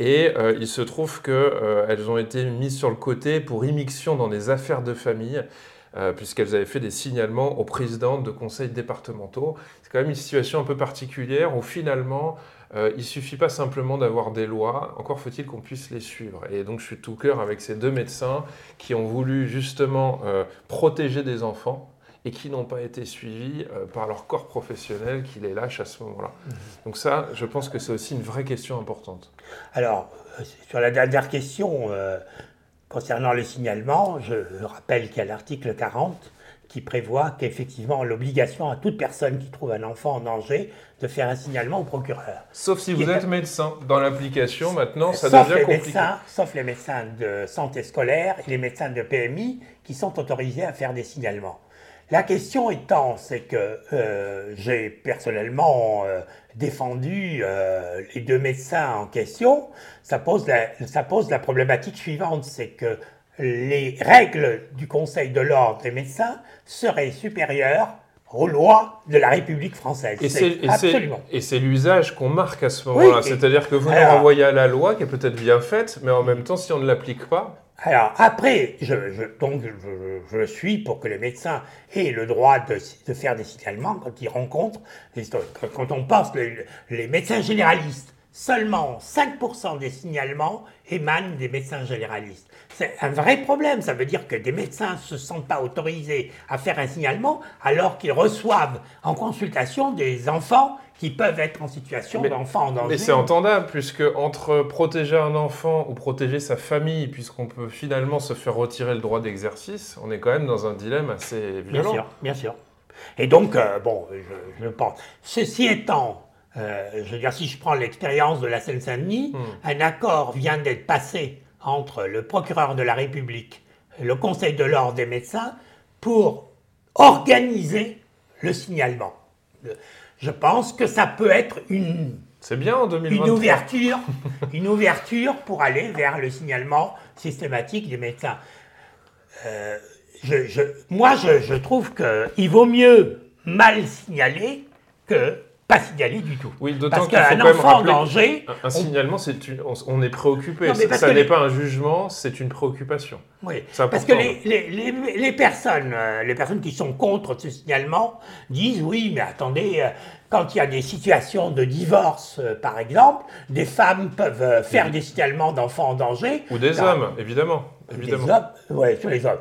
Et 0.02 0.34
il 0.58 0.68
se 0.68 0.80
trouve 0.80 1.22
qu'elles 1.22 2.10
ont 2.10 2.18
été 2.18 2.46
mises 2.46 2.78
sur 2.78 2.90
le 2.90 2.96
côté 2.96 3.42
pour 3.42 3.66
immixtion 3.66 4.16
dans 4.16 4.30
des 4.30 4.50
affaires 4.50 4.82
de 4.82 4.94
famille. 4.94 5.44
Euh, 5.98 6.14
puisqu'elles 6.14 6.56
avaient 6.56 6.68
fait 6.68 6.80
des 6.80 6.92
signalements 6.92 7.58
aux 7.58 7.64
présidentes 7.64 8.24
de 8.24 8.30
conseils 8.30 8.70
départementaux. 8.70 9.58
C'est 9.82 9.92
quand 9.92 9.98
même 9.98 10.10
une 10.10 10.16
situation 10.16 10.60
un 10.60 10.64
peu 10.64 10.78
particulière 10.78 11.58
où 11.58 11.64
finalement, 11.64 12.38
euh, 12.76 12.92
il 12.94 13.00
ne 13.00 13.04
suffit 13.04 13.38
pas 13.38 13.50
simplement 13.50 13.98
d'avoir 13.98 14.30
des 14.30 14.46
lois, 14.46 14.94
encore 15.00 15.20
faut-il 15.20 15.48
qu'on 15.48 15.62
puisse 15.62 15.90
les 15.90 16.00
suivre. 16.00 16.44
Et 16.52 16.64
donc 16.64 16.80
je 16.80 16.86
suis 16.86 16.98
tout 16.98 17.16
cœur 17.16 17.40
avec 17.40 17.60
ces 17.60 17.74
deux 17.74 17.90
médecins 17.90 18.46
qui 18.78 18.94
ont 18.94 19.06
voulu 19.06 19.48
justement 19.48 20.22
euh, 20.26 20.44
protéger 20.68 21.24
des 21.24 21.42
enfants 21.42 21.90
et 22.24 22.30
qui 22.30 22.52
n'ont 22.52 22.66
pas 22.66 22.82
été 22.82 23.04
suivis 23.04 23.66
par 23.92 24.06
leur 24.06 24.28
corps 24.28 24.48
professionnel 24.48 25.24
qui 25.24 25.40
les 25.40 25.56
lâche 25.56 25.80
à 25.80 25.86
ce 25.86 26.04
moment-là. 26.04 26.34
Mmh. 26.46 26.52
Donc 26.86 26.98
ça, 26.98 27.30
je 27.34 27.46
pense 27.48 27.68
que 27.68 27.80
c'est 27.80 27.94
aussi 27.94 28.14
une 28.14 28.22
vraie 28.22 28.44
question 28.44 28.80
importante. 28.80 29.32
Alors, 29.74 30.12
sur 30.68 30.82
la 30.82 30.92
dernière 30.92 31.30
question, 31.30 31.90
Concernant 32.90 33.34
le 33.34 33.44
signalement, 33.44 34.20
je 34.20 34.64
rappelle 34.64 35.10
qu'il 35.10 35.18
y 35.18 35.22
a 35.22 35.26
l'article 35.26 35.76
40 35.76 36.32
qui 36.68 36.82
prévoit 36.82 37.36
qu'effectivement 37.38 38.04
l'obligation 38.04 38.70
à 38.70 38.76
toute 38.78 38.98
personne 38.98 39.38
qui 39.38 39.52
trouve 39.52 39.72
un 39.72 39.84
enfant 39.84 40.16
en 40.16 40.20
danger 40.22 40.74
de 41.00 41.08
faire 41.08 41.28
un 41.28 41.36
signalement 41.36 41.82
au 41.82 41.84
procureur. 41.84 42.46
Sauf 42.52 42.80
si 42.80 42.94
vous 42.94 43.08
êtes 43.08 43.28
médecin. 43.28 43.74
Dans 43.88 44.00
l'application, 44.00 44.74
maintenant, 44.74 45.14
ça 45.14 45.30
devient 45.30 45.66
compliqué. 45.66 46.00
sauf 46.28 46.56
les 46.56 46.64
médecins 46.64 47.06
de 47.20 47.46
santé 47.48 47.84
scolaire 47.84 48.36
et 48.46 48.50
les 48.50 48.58
médecins 48.58 48.90
de 48.90 49.04
PMI 49.04 49.60
qui 49.84 49.94
sont 49.94 50.18
autorisés 50.20 50.66
à 50.66 50.74
faire 50.74 50.94
des 50.94 51.04
signalements. 51.04 51.60
La 52.12 52.24
question 52.24 52.72
étant, 52.72 53.18
c'est 53.18 53.42
que 53.42 53.80
euh, 53.94 54.54
j'ai 54.56 54.90
personnellement 54.90 56.06
euh, 56.06 56.22
défendu 56.56 57.42
euh, 57.44 58.02
les 58.16 58.22
deux 58.22 58.40
médecins 58.40 58.96
en 58.96 59.06
question. 59.06 59.68
Ça 60.02 60.18
pose 60.18 60.48
la, 60.48 60.70
ça 60.88 61.04
pose 61.04 61.30
la 61.30 61.38
problématique 61.38 61.96
suivante, 61.96 62.46
c'est 62.46 62.70
que 62.70 62.98
les 63.38 63.96
règles 64.02 64.64
du 64.76 64.88
Conseil 64.88 65.30
de 65.30 65.40
l'ordre 65.40 65.84
des 65.84 65.92
médecins 65.92 66.42
seraient 66.66 67.12
supérieures 67.12 67.90
aux 68.34 68.48
lois 68.48 69.02
de 69.08 69.18
la 69.18 69.30
République 69.30 69.76
française. 69.76 70.18
Et 70.22 70.30
c'est 70.30 70.68
absolument. 70.68 71.22
Et 71.32 71.42
c'est 71.42 71.60
l'usage 71.60 72.16
qu'on 72.16 72.30
marque 72.30 72.64
à 72.64 72.70
ce 72.70 72.90
moment-là. 72.90 73.22
C'est-à-dire 73.22 73.70
que 73.70 73.76
vous 73.76 73.90
nous 73.90 73.96
renvoyez 73.96 74.44
à 74.44 74.52
la 74.52 74.68
loi 74.68 74.96
qui 74.96 75.04
est 75.04 75.08
peut-être 75.08 75.36
bien 75.36 75.62
faite, 75.62 76.00
mais 76.04 76.12
en 76.12 76.24
même 76.24 76.44
temps, 76.44 76.58
si 76.58 76.74
on 76.74 76.80
ne 76.80 76.86
l'applique 76.86 77.28
pas, 77.28 77.69
alors 77.84 78.14
après, 78.18 78.76
je, 78.82 79.38
donc 79.40 79.62
je, 80.32 80.46
suis 80.46 80.80
pour 80.80 81.00
que 81.00 81.08
les 81.08 81.18
médecins 81.18 81.64
aient 81.94 82.12
le 82.12 82.26
droit 82.26 82.60
de, 82.60 82.78
faire 83.14 83.36
des 83.36 83.44
signalements 83.44 83.96
quand 83.96 84.22
ils 84.22 84.28
rencontrent, 84.28 84.82
quand 85.74 85.92
on 85.92 86.04
pense 86.04 86.34
les, 86.36 86.66
les 86.90 87.08
médecins 87.08 87.42
généralistes, 87.42 88.14
seulement 88.32 89.00
5% 89.00 89.80
des 89.80 89.90
signalements 89.90 90.66
émanent 90.90 91.36
des 91.38 91.50
médecins 91.50 91.86
généralistes. 91.86 92.48
C'est 92.70 92.96
un 93.02 93.10
vrai 93.10 93.38
problème, 93.38 93.82
ça 93.82 93.94
veut 93.94 94.06
dire 94.06 94.28
que 94.28 94.36
des 94.36 94.52
médecins 94.52 94.94
ne 94.94 94.98
se 94.98 95.18
sentent 95.18 95.48
pas 95.48 95.62
autorisés 95.62 96.32
à 96.48 96.58
faire 96.58 96.80
un 96.80 96.88
signalement 96.88 97.42
alors 97.62 97.98
qu'ils 97.98 98.12
reçoivent 98.12 98.82
en 99.04 99.16
consultation 99.16 99.92
des 99.92 100.30
enfants 100.30 100.78
qui 101.00 101.10
peuvent 101.10 101.40
être 101.40 101.62
en 101.62 101.70
situation 101.70 102.22
d'enfant 102.22 102.68
en 102.68 102.72
danger. 102.74 102.88
Mais 102.90 102.98
c'est 102.98 103.14
entendable, 103.14 103.68
puisque 103.68 104.04
entre 104.16 104.64
protéger 104.64 105.18
un 105.18 105.34
enfant 105.34 105.86
ou 105.88 105.94
protéger 105.94 106.42
sa 106.42 106.58
famille, 106.58 107.08
puisqu'on 107.08 107.48
peut 107.48 107.70
finalement 107.70 108.20
se 108.20 108.34
faire 108.34 108.54
retirer 108.54 108.94
le 108.94 109.00
droit 109.00 109.22
d'exercice, 109.22 109.98
on 110.04 110.12
est 110.12 110.20
quand 110.20 110.32
même 110.32 110.46
dans 110.46 110.68
un 110.68 110.74
dilemme 110.74 111.10
assez 111.10 111.62
violent. 111.62 111.72
Bien 111.72 111.84
sûr, 111.84 112.06
bien 112.22 112.34
sûr. 112.34 112.56
Et 113.18 113.28
donc, 113.28 113.56
euh, 113.56 113.80
bon, 113.80 114.08
je, 114.60 114.68
pense. 114.68 115.00
Ceci 115.24 115.68
étant, 115.68 116.28
euh, 116.58 116.90
je 117.06 117.14
veux 117.14 117.20
dire, 117.20 117.32
si 117.32 117.48
je 117.48 117.58
prends 117.58 117.76
l'expérience 117.76 118.42
de 118.42 118.48
la 118.48 118.60
Seine-Saint-Denis, 118.60 119.32
hmm. 119.34 119.70
un 119.70 119.80
accord 119.80 120.34
vient 120.34 120.58
d'être 120.58 120.86
passé 120.86 121.42
entre 121.62 122.04
le 122.08 122.28
procureur 122.28 122.76
de 122.76 122.84
la 122.84 122.94
République, 122.94 123.64
le 124.02 124.16
Conseil 124.16 124.54
de 124.54 124.66
l'ordre 124.66 124.96
des 124.96 125.06
médecins, 125.06 125.56
pour 126.02 126.50
organiser 126.96 128.02
le 128.42 128.52
signalement 128.52 129.14
je 130.20 130.32
pense 130.32 130.74
que 130.74 130.86
ça 130.86 131.08
peut 131.08 131.32
être 131.32 131.62
une, 131.70 132.20
c'est 132.42 132.58
bien 132.58 132.76
en 132.76 133.04
une 133.04 133.30
ouverture, 133.30 134.00
une 134.54 134.68
ouverture 134.68 135.36
pour 135.38 135.62
aller 135.62 135.92
vers 135.92 136.20
le 136.20 136.30
signalement 136.30 136.96
systématique 137.16 137.90
des 137.90 137.98
médecins. 137.98 138.38
Euh, 139.46 139.78
je, 140.24 140.62
moi, 140.90 141.16
je, 141.16 141.56
trouve 141.56 141.94
qu'il 141.94 142.50
vaut 142.50 142.66
mieux 142.66 143.22
mal 143.46 143.86
signaler 143.88 144.68
que 145.08 145.38
pas 145.70 145.80
signaler 145.80 146.22
du 146.22 146.36
tout. 146.36 146.52
Oui, 146.60 146.74
d'autant 146.74 147.04
faut 147.04 147.16
enfant 147.16 147.78
en 147.78 147.84
danger. 147.84 148.44
Un, 148.64 148.72
signalement, 148.72 149.20
c'est 149.20 149.36
on, 149.86 150.02
est 150.02 150.10
préoccupé. 150.10 150.74
ça 150.74 151.14
n'est 151.14 151.24
pas 151.26 151.42
un 151.42 151.50
jugement, 151.50 152.10
c'est 152.10 152.40
une 152.40 152.50
préoccupation. 152.50 153.22
Oui, 153.44 153.64
parce 153.78 154.04
que 154.04 154.14
les, 154.14 154.42
les, 154.44 154.92
les, 155.16 155.32
personnes, 155.32 155.94
euh, 155.94 156.24
les 156.24 156.34
personnes 156.34 156.60
qui 156.60 156.72
sont 156.72 156.92
contre 156.94 157.40
ce 157.40 157.52
signalement 157.52 158.20
disent 158.50 158.82
oui, 158.82 159.12
mais 159.14 159.22
attendez, 159.22 159.82
euh, 159.82 159.90
quand 160.30 160.56
il 160.56 160.58
y 160.58 160.62
a 160.62 160.66
des 160.66 160.82
situations 160.82 161.52
de 161.52 161.64
divorce, 161.64 162.40
euh, 162.40 162.56
par 162.56 162.80
exemple, 162.80 163.26
des 163.50 163.66
femmes 163.66 164.10
peuvent 164.10 164.64
faire 164.64 164.90
des 164.90 165.02
signalements 165.02 165.54
d'enfants 165.54 165.90
en 165.90 165.94
danger. 165.94 166.46
Ou 166.50 166.58
des 166.58 166.80
hommes, 166.80 167.12
évidemment. 167.20 167.66
évidemment. 167.92 168.26
Des 168.26 168.32
hommes, 168.32 168.48
oui, 168.72 168.98
sur 169.00 169.10
les 169.10 169.24
hommes 169.24 169.40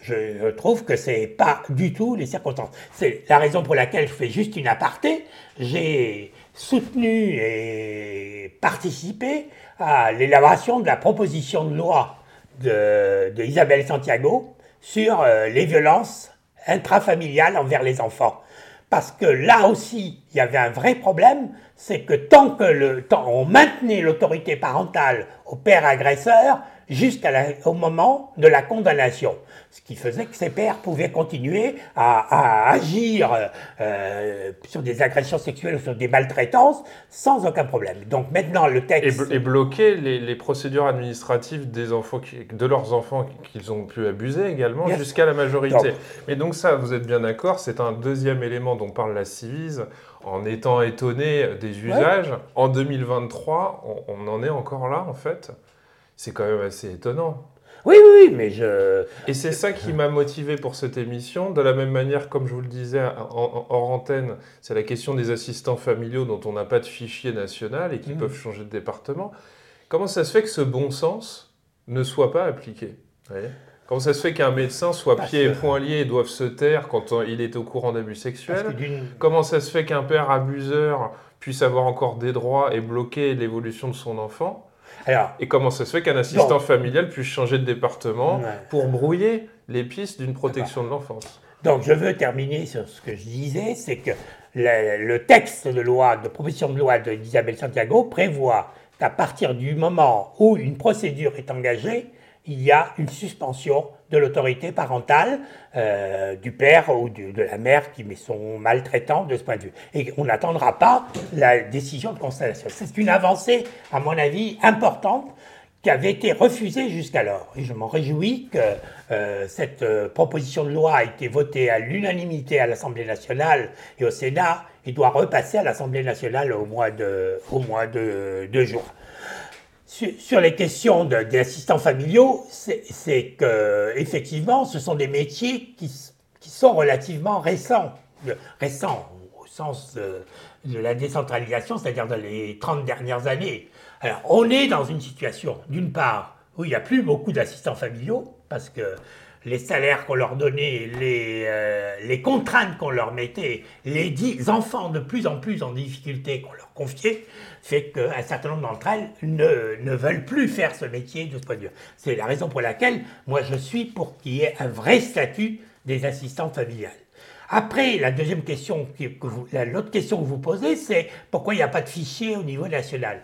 je, 0.00 0.50
trouve 0.50 0.84
que 0.84 0.96
c'est 0.96 1.26
pas 1.26 1.62
du 1.68 1.92
tout 1.92 2.14
les 2.14 2.26
circonstances. 2.26 2.70
C'est 2.92 3.24
la 3.28 3.38
raison 3.38 3.62
pour 3.62 3.74
laquelle 3.74 4.08
je 4.08 4.12
fais 4.12 4.28
juste 4.28 4.56
une 4.56 4.68
aparté. 4.68 5.24
J'ai 5.58 6.32
soutenu 6.54 7.38
et 7.40 8.56
participé 8.60 9.48
à 9.78 10.12
l'élaboration 10.12 10.80
de 10.80 10.86
la 10.86 10.96
proposition 10.96 11.64
de 11.64 11.76
loi 11.76 12.16
de, 12.60 13.32
Isabelle 13.42 13.86
Santiago 13.86 14.56
sur 14.80 15.20
euh, 15.20 15.48
les 15.48 15.66
violences 15.66 16.32
intrafamiliales 16.66 17.56
envers 17.56 17.82
les 17.82 18.00
enfants. 18.00 18.42
Parce 18.90 19.12
que 19.12 19.26
là 19.26 19.68
aussi, 19.68 20.22
il 20.32 20.36
y 20.36 20.40
avait 20.40 20.58
un 20.58 20.70
vrai 20.70 20.94
problème, 20.94 21.50
c'est 21.76 22.00
que 22.00 22.14
tant 22.14 22.50
que 22.50 22.64
le, 22.64 23.02
tant 23.02 23.26
on 23.28 23.44
maintenait 23.44 24.00
l'autorité 24.00 24.56
parentale 24.56 25.26
au 25.46 25.56
père 25.56 25.84
agresseur 25.84 26.60
jusqu'au 26.88 27.72
moment 27.72 28.32
de 28.36 28.48
la 28.48 28.62
condamnation 28.62 29.34
ce 29.70 29.82
qui 29.82 29.96
faisait 29.96 30.24
que 30.24 30.34
ces 30.34 30.50
pères 30.50 30.76
pouvaient 30.76 31.10
continuer 31.10 31.76
à, 31.94 32.70
agir 32.70 33.50
euh, 33.80 34.52
sur 34.66 34.82
des 34.82 35.02
agressions 35.02 35.38
sexuelles 35.38 35.76
ou 35.76 35.78
sur 35.78 35.94
des 35.94 36.08
maltraitances 36.08 36.82
sans 37.10 37.46
aucun 37.46 37.64
problème. 37.64 38.04
Donc 38.06 38.30
maintenant, 38.30 38.66
le 38.66 38.86
texte... 38.86 39.30
Et, 39.30 39.38
bloquer 39.38 39.96
les, 39.96 40.36
procédures 40.36 40.86
administratives 40.86 41.70
des 41.70 41.92
enfants 41.92 42.20
de 42.50 42.66
leurs 42.66 42.92
enfants 42.92 43.26
qu'ils 43.44 43.72
ont 43.72 43.84
pu 43.84 44.06
abuser 44.06 44.46
également 44.46 44.88
jusqu'à 44.88 45.26
la 45.26 45.34
majorité. 45.34 45.92
Mais 46.26 46.36
donc 46.36 46.54
ça, 46.54 46.76
vous 46.76 46.94
êtes 46.94 47.06
bien 47.06 47.20
d'accord, 47.20 47.58
c'est 47.58 47.80
un 47.80 47.92
deuxième 47.92 48.42
élément 48.42 48.76
dont 48.76 48.90
parle 48.90 49.14
la 49.14 49.24
Civise, 49.24 49.86
en 50.24 50.44
étant 50.44 50.80
étonné 50.82 51.46
des 51.60 51.78
usages. 51.80 52.32
En 52.54 52.68
2023, 52.68 54.04
on 54.08 54.28
en 54.28 54.42
est 54.42 54.48
encore 54.48 54.88
là, 54.88 55.04
en 55.08 55.14
fait. 55.14 55.52
C'est 56.18 56.32
quand 56.32 56.44
même 56.44 56.60
assez 56.60 56.90
étonnant. 56.92 57.48
Oui, 57.84 57.94
oui, 57.96 58.32
mais 58.34 58.50
je. 58.50 59.04
Et 59.28 59.34
c'est 59.34 59.52
ça 59.52 59.72
qui 59.72 59.92
m'a 59.92 60.08
motivé 60.08 60.56
pour 60.56 60.74
cette 60.74 60.98
émission. 60.98 61.52
De 61.52 61.62
la 61.62 61.72
même 61.72 61.92
manière, 61.92 62.28
comme 62.28 62.48
je 62.48 62.54
vous 62.54 62.60
le 62.60 62.66
disais 62.66 63.00
en, 63.00 63.66
hors 63.70 63.90
antenne, 63.90 64.34
c'est 64.60 64.74
la 64.74 64.82
question 64.82 65.14
des 65.14 65.30
assistants 65.30 65.76
familiaux 65.76 66.24
dont 66.24 66.40
on 66.44 66.52
n'a 66.52 66.64
pas 66.64 66.80
de 66.80 66.86
fichier 66.86 67.32
national 67.32 67.94
et 67.94 68.00
qui 68.00 68.14
mmh. 68.14 68.18
peuvent 68.18 68.34
changer 68.34 68.64
de 68.64 68.68
département. 68.68 69.30
Comment 69.88 70.08
ça 70.08 70.24
se 70.24 70.32
fait 70.32 70.42
que 70.42 70.48
ce 70.48 70.60
bon 70.60 70.90
sens 70.90 71.56
ne 71.86 72.02
soit 72.02 72.32
pas 72.32 72.46
appliqué? 72.46 72.96
Comment 73.86 74.00
ça 74.00 74.12
se 74.12 74.20
fait 74.20 74.34
qu'un 74.34 74.50
médecin 74.50 74.92
soit 74.92 75.16
pieds 75.16 75.44
et 75.44 75.52
poings 75.52 75.78
liés 75.78 76.00
et 76.00 76.04
doive 76.04 76.26
se 76.26 76.44
taire 76.44 76.88
quand 76.88 77.22
il 77.22 77.40
est 77.40 77.54
au 77.54 77.62
courant 77.62 77.92
d'abus 77.92 78.16
sexuels? 78.16 78.74
Comment 79.20 79.44
ça 79.44 79.60
se 79.60 79.70
fait 79.70 79.84
qu'un 79.84 80.02
père 80.02 80.32
abuseur 80.32 81.12
puisse 81.38 81.62
avoir 81.62 81.84
encore 81.84 82.16
des 82.16 82.32
droits 82.32 82.74
et 82.74 82.80
bloquer 82.80 83.36
l'évolution 83.36 83.86
de 83.86 83.94
son 83.94 84.18
enfant? 84.18 84.67
Et 85.40 85.48
comment 85.48 85.70
ça 85.70 85.84
se 85.84 85.92
fait 85.92 86.02
qu'un 86.02 86.16
assistant 86.16 86.58
familial 86.58 87.08
puisse 87.08 87.26
changer 87.26 87.58
de 87.58 87.64
département 87.64 88.40
pour 88.70 88.86
brouiller 88.88 89.48
les 89.68 89.84
pistes 89.84 90.20
d'une 90.20 90.34
protection 90.34 90.84
de 90.84 90.88
l'enfance? 90.88 91.40
Donc 91.64 91.82
je 91.82 91.92
veux 91.92 92.16
terminer 92.16 92.66
sur 92.66 92.88
ce 92.88 93.00
que 93.00 93.16
je 93.16 93.24
disais, 93.24 93.74
c'est 93.74 93.96
que 93.96 94.12
le, 94.54 95.18
texte 95.18 95.66
de 95.66 95.80
loi, 95.80 96.16
de 96.16 96.28
proposition 96.28 96.68
de 96.68 96.78
loi 96.78 96.98
d'Isabelle 96.98 97.56
Santiago 97.56 98.04
prévoit 98.04 98.72
qu'à 98.98 99.10
partir 99.10 99.54
du 99.54 99.74
moment 99.74 100.34
où 100.38 100.56
une 100.56 100.76
procédure 100.76 101.32
est 101.36 101.50
engagée, 101.50 102.06
il 102.48 102.62
y 102.62 102.72
a 102.72 102.92
une 102.98 103.08
suspension 103.08 103.86
de 104.10 104.18
l'autorité 104.18 104.72
parentale 104.72 105.38
euh, 105.76 106.34
du 106.34 106.50
père 106.50 106.88
ou 106.90 107.10
de 107.10 107.42
la 107.42 107.58
mère 107.58 107.92
qui 107.92 108.04
sont 108.16 108.58
maltraitants 108.58 109.24
de 109.24 109.36
ce 109.36 109.44
point 109.44 109.56
de 109.56 109.64
vue. 109.64 109.72
Et 109.94 110.12
on 110.16 110.24
n'attendra 110.24 110.78
pas 110.78 111.06
la 111.34 111.60
décision 111.60 112.12
de 112.12 112.18
constellation. 112.18 112.68
C'est 112.70 112.96
une 112.96 113.10
avancée, 113.10 113.64
à 113.92 114.00
mon 114.00 114.16
avis, 114.16 114.58
importante 114.62 115.26
qui 115.82 115.90
avait 115.90 116.10
été 116.10 116.32
refusée 116.32 116.88
jusqu'alors. 116.88 117.52
Et 117.54 117.62
je 117.62 117.72
m'en 117.72 117.86
réjouis 117.86 118.48
que 118.50 118.58
euh, 119.10 119.46
cette 119.46 119.82
euh, 119.82 120.08
proposition 120.08 120.64
de 120.64 120.70
loi 120.70 120.96
a 120.96 121.04
été 121.04 121.28
votée 121.28 121.70
à 121.70 121.78
l'unanimité 121.78 122.58
à 122.58 122.66
l'Assemblée 122.66 123.04
nationale 123.04 123.70
et 123.98 124.04
au 124.04 124.10
Sénat 124.10 124.64
et 124.86 124.92
doit 124.92 125.10
repasser 125.10 125.58
à 125.58 125.62
l'Assemblée 125.62 126.02
nationale 126.02 126.52
au 126.52 126.64
mois 126.64 126.90
de, 126.90 127.40
au 127.52 127.60
de 127.60 128.64
juin 128.64 128.82
sur, 129.88 130.40
les 130.40 130.54
questions 130.54 131.06
des 131.06 131.38
assistants 131.38 131.78
familiaux, 131.78 132.46
c'est 132.50 133.36
que 133.38 133.92
effectivement, 133.96 134.66
ce 134.66 134.78
sont 134.78 134.94
des 134.94 135.08
métiers 135.08 135.74
qui, 135.78 135.90
sont 136.40 136.74
relativement 136.74 137.40
récents, 137.40 137.94
récents 138.60 139.10
au 139.40 139.46
sens 139.46 139.94
de, 139.94 140.78
la 140.78 140.94
décentralisation, 140.94 141.78
c'est-à-dire 141.78 142.06
dans 142.06 142.16
les 142.16 142.58
30 142.58 142.84
dernières 142.84 143.26
années. 143.26 143.68
Alors, 144.00 144.20
on 144.28 144.48
est 144.50 144.66
dans 144.66 144.84
une 144.84 145.00
situation, 145.00 145.58
d'une 145.68 145.90
part, 145.90 146.36
où 146.58 146.64
il 146.64 146.68
n'y 146.68 146.74
a 146.74 146.80
plus 146.80 147.02
beaucoup 147.02 147.32
d'assistants 147.32 147.74
familiaux, 147.74 148.34
parce 148.48 148.68
que 148.68 148.94
les 149.44 149.58
salaires 149.58 150.06
qu'on 150.06 150.14
leur 150.14 150.36
donnait, 150.36 150.90
les, 150.98 151.44
euh, 151.46 151.94
les 152.04 152.20
contraintes 152.22 152.76
qu'on 152.78 152.90
leur 152.90 153.12
mettait, 153.12 153.64
les 153.84 154.50
enfants 154.50 154.90
de 154.90 155.00
plus 155.00 155.26
en 155.26 155.38
plus 155.38 155.62
en 155.62 155.72
difficulté 155.72 156.40
qu'on 156.40 156.52
leur 156.52 156.72
confiait, 156.74 157.24
fait 157.62 157.90
qu'un 157.90 158.22
certain 158.22 158.50
nombre 158.50 158.62
d'entre 158.62 158.86
elles 158.88 159.10
ne, 159.22 159.94
veulent 159.94 160.24
plus 160.24 160.48
faire 160.48 160.74
ce 160.74 160.84
métier 160.84 161.26
de 161.26 161.38
ce 161.38 161.42
point. 161.42 161.56
C'est 161.96 162.16
la 162.16 162.26
raison 162.26 162.48
pour 162.48 162.60
laquelle 162.60 163.02
moi 163.26 163.42
je 163.42 163.56
suis 163.56 163.84
pour 163.84 164.16
qu'il 164.18 164.34
y 164.34 164.42
ait 164.42 164.54
un 164.58 164.68
vrai 164.68 165.00
statut 165.00 165.60
des 165.84 166.04
assistants 166.04 166.50
familiales. 166.50 166.92
Après, 167.50 167.96
la 167.96 168.10
deuxième 168.10 168.42
question, 168.42 168.86
l'autre 169.72 169.90
question 169.90 170.20
que 170.20 170.26
vous 170.26 170.38
posez, 170.38 170.76
c'est 170.76 171.08
pourquoi 171.30 171.54
il 171.54 171.56
n'y 171.56 171.62
a 171.62 171.68
pas 171.68 171.80
de 171.80 171.88
fichier 171.88 172.36
au 172.36 172.42
niveau 172.42 172.68
national? 172.68 173.22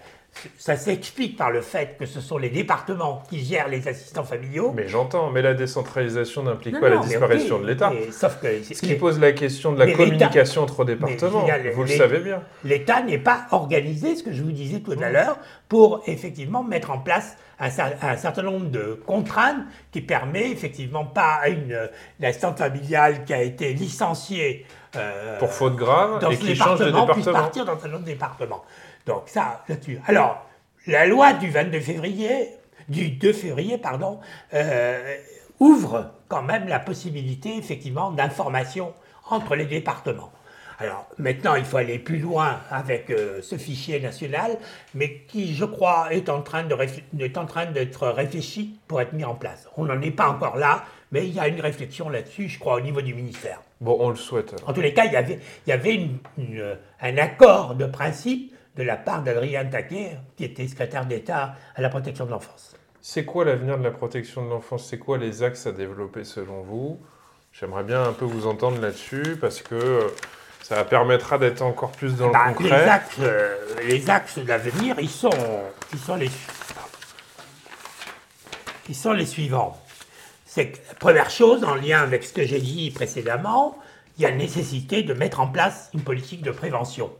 Ça 0.58 0.76
s'explique 0.76 1.36
par 1.36 1.50
le 1.50 1.60
fait 1.60 1.96
que 1.98 2.06
ce 2.06 2.20
sont 2.20 2.38
les 2.38 2.50
départements 2.50 3.22
qui 3.28 3.44
gèrent 3.44 3.68
les 3.68 3.86
assistants 3.88 4.24
familiaux. 4.24 4.72
Mais 4.74 4.88
j'entends, 4.88 5.30
mais 5.30 5.42
la 5.42 5.54
décentralisation 5.54 6.42
n'implique 6.42 6.78
pas 6.80 6.88
la 6.88 6.98
disparition 6.98 7.58
de 7.58 7.66
l'État. 7.66 7.92
Sauf 8.10 8.40
que 8.40 8.62
ce 8.62 8.80
qui 8.80 8.94
pose 8.94 9.18
la 9.18 9.32
question 9.32 9.72
de 9.72 9.78
la 9.78 9.92
communication 9.92 10.62
entre 10.62 10.84
départements, 10.84 11.46
vous 11.74 11.82
le 11.82 11.88
savez 11.88 12.20
bien. 12.20 12.42
L'État 12.64 13.02
n'est 13.02 13.18
pas 13.18 13.46
organisé, 13.50 14.16
ce 14.16 14.22
que 14.22 14.32
je 14.32 14.42
vous 14.42 14.52
disais 14.52 14.80
tout 14.80 14.96
à 15.00 15.10
l'heure, 15.10 15.38
pour 15.68 16.02
effectivement 16.06 16.62
mettre 16.62 16.90
en 16.90 16.98
place 16.98 17.36
un, 17.58 17.70
certain 18.16 18.42
nombre 18.42 18.66
de 18.70 19.00
contraintes 19.06 19.64
qui 19.92 20.00
permet 20.00 20.50
effectivement 20.50 21.04
pas 21.04 21.38
à 21.42 21.48
une, 21.48 21.88
assistante 22.22 22.58
familiale 22.58 23.24
qui 23.24 23.32
a 23.32 23.42
été 23.42 23.72
licenciée 23.72 24.66
euh, 24.96 25.38
pour 25.38 25.50
faute 25.50 25.76
grave 25.76 26.24
et 26.30 26.36
qui 26.36 26.54
change 26.54 26.78
de 26.78 26.86
département 26.86 27.14
puisse 27.14 27.26
partir 27.26 27.64
dans 27.64 27.84
un 27.84 27.92
autre 27.92 28.04
département. 28.04 28.64
Donc 29.06 29.24
ça, 29.26 29.64
là-dessus. 29.68 30.00
Alors, 30.06 30.46
la 30.86 31.06
loi 31.06 31.32
du 31.34 31.50
22 31.50 31.80
février, 31.80 32.48
du 32.88 33.10
2 33.10 33.32
février, 33.32 33.78
pardon, 33.78 34.20
euh, 34.52 35.16
ouvre 35.60 36.12
quand 36.28 36.42
même 36.42 36.68
la 36.68 36.78
possibilité, 36.78 37.56
effectivement, 37.56 38.10
d'information 38.10 38.92
entre 39.30 39.56
les 39.56 39.66
départements. 39.66 40.30
Alors 40.78 41.06
maintenant, 41.18 41.54
il 41.54 41.64
faut 41.64 41.76
aller 41.76 41.98
plus 41.98 42.18
loin 42.18 42.58
avec 42.70 43.10
euh, 43.10 43.40
ce 43.42 43.56
fichier 43.56 44.00
national, 44.00 44.58
mais 44.94 45.20
qui, 45.28 45.54
je 45.54 45.64
crois, 45.64 46.08
est 46.10 46.28
en 46.28 46.42
train 46.42 46.64
d'être 46.64 48.08
réfléchi 48.08 48.78
pour 48.88 49.00
être 49.00 49.12
mis 49.12 49.24
en 49.24 49.34
place. 49.34 49.68
On 49.76 49.84
n'en 49.84 50.00
est 50.02 50.10
pas 50.10 50.28
encore 50.28 50.56
là, 50.56 50.84
mais 51.12 51.26
il 51.28 51.34
y 51.34 51.38
a 51.38 51.46
une 51.46 51.60
réflexion 51.60 52.08
là-dessus, 52.08 52.48
je 52.48 52.58
crois, 52.58 52.74
au 52.74 52.80
niveau 52.80 53.02
du 53.02 53.14
ministère. 53.14 53.60
Bon, 53.80 53.96
on 54.00 54.10
le 54.10 54.16
souhaite. 54.16 54.56
En 54.66 54.72
tous 54.72 54.80
les 54.80 54.92
cas, 54.92 55.04
il 55.04 55.12
y 55.12 55.16
avait, 55.16 55.38
il 55.66 55.70
y 55.70 55.72
avait 55.72 56.08
un 57.00 57.18
accord 57.18 57.76
de 57.76 57.86
principe 57.86 58.53
de 58.76 58.82
la 58.82 58.96
part 58.96 59.22
d'Adrien 59.22 59.64
Taquet, 59.66 60.18
qui 60.36 60.44
était 60.44 60.66
secrétaire 60.66 61.06
d'État 61.06 61.54
à 61.74 61.82
la 61.82 61.88
protection 61.88 62.26
de 62.26 62.30
l'enfance. 62.30 62.74
C'est 63.00 63.24
quoi 63.24 63.44
l'avenir 63.44 63.78
de 63.78 63.84
la 63.84 63.90
protection 63.90 64.44
de 64.44 64.50
l'enfance? 64.50 64.86
C'est 64.88 64.98
quoi 64.98 65.18
les 65.18 65.42
axes 65.42 65.66
à 65.66 65.72
développer 65.72 66.24
selon 66.24 66.62
vous? 66.62 67.00
J'aimerais 67.52 67.84
bien 67.84 68.02
un 68.02 68.12
peu 68.12 68.24
vous 68.24 68.46
entendre 68.46 68.80
là-dessus 68.80 69.36
parce 69.40 69.62
que 69.62 69.74
euh, 69.74 70.08
ça 70.62 70.82
permettra 70.84 71.38
d'être 71.38 71.62
encore 71.62 71.92
plus 71.92 72.16
dans 72.16 72.28
le 72.28 72.32
bah, 72.32 72.52
concret. 72.52 72.68
Les 72.68 72.88
axes, 72.88 73.16
euh, 73.20 73.56
les 73.86 74.10
axes 74.10 74.38
d'avenir, 74.38 74.96
ils 74.98 75.10
sont, 75.10 75.30
ils, 75.92 75.98
sont 75.98 76.16
les, 76.16 76.30
ils 78.88 78.96
sont 78.96 79.12
les 79.12 79.26
suivants. 79.26 79.80
C'est 80.46 80.72
première 80.98 81.30
chose, 81.30 81.62
en 81.62 81.74
lien 81.74 82.00
avec 82.00 82.24
ce 82.24 82.32
que 82.32 82.44
j'ai 82.44 82.60
dit 82.60 82.90
précédemment, 82.90 83.78
il 84.16 84.22
y 84.22 84.26
a 84.26 84.30
nécessité 84.30 85.02
de 85.02 85.14
mettre 85.14 85.40
en 85.40 85.48
place 85.48 85.90
une 85.94 86.02
politique 86.02 86.42
de 86.42 86.50
prévention 86.50 87.12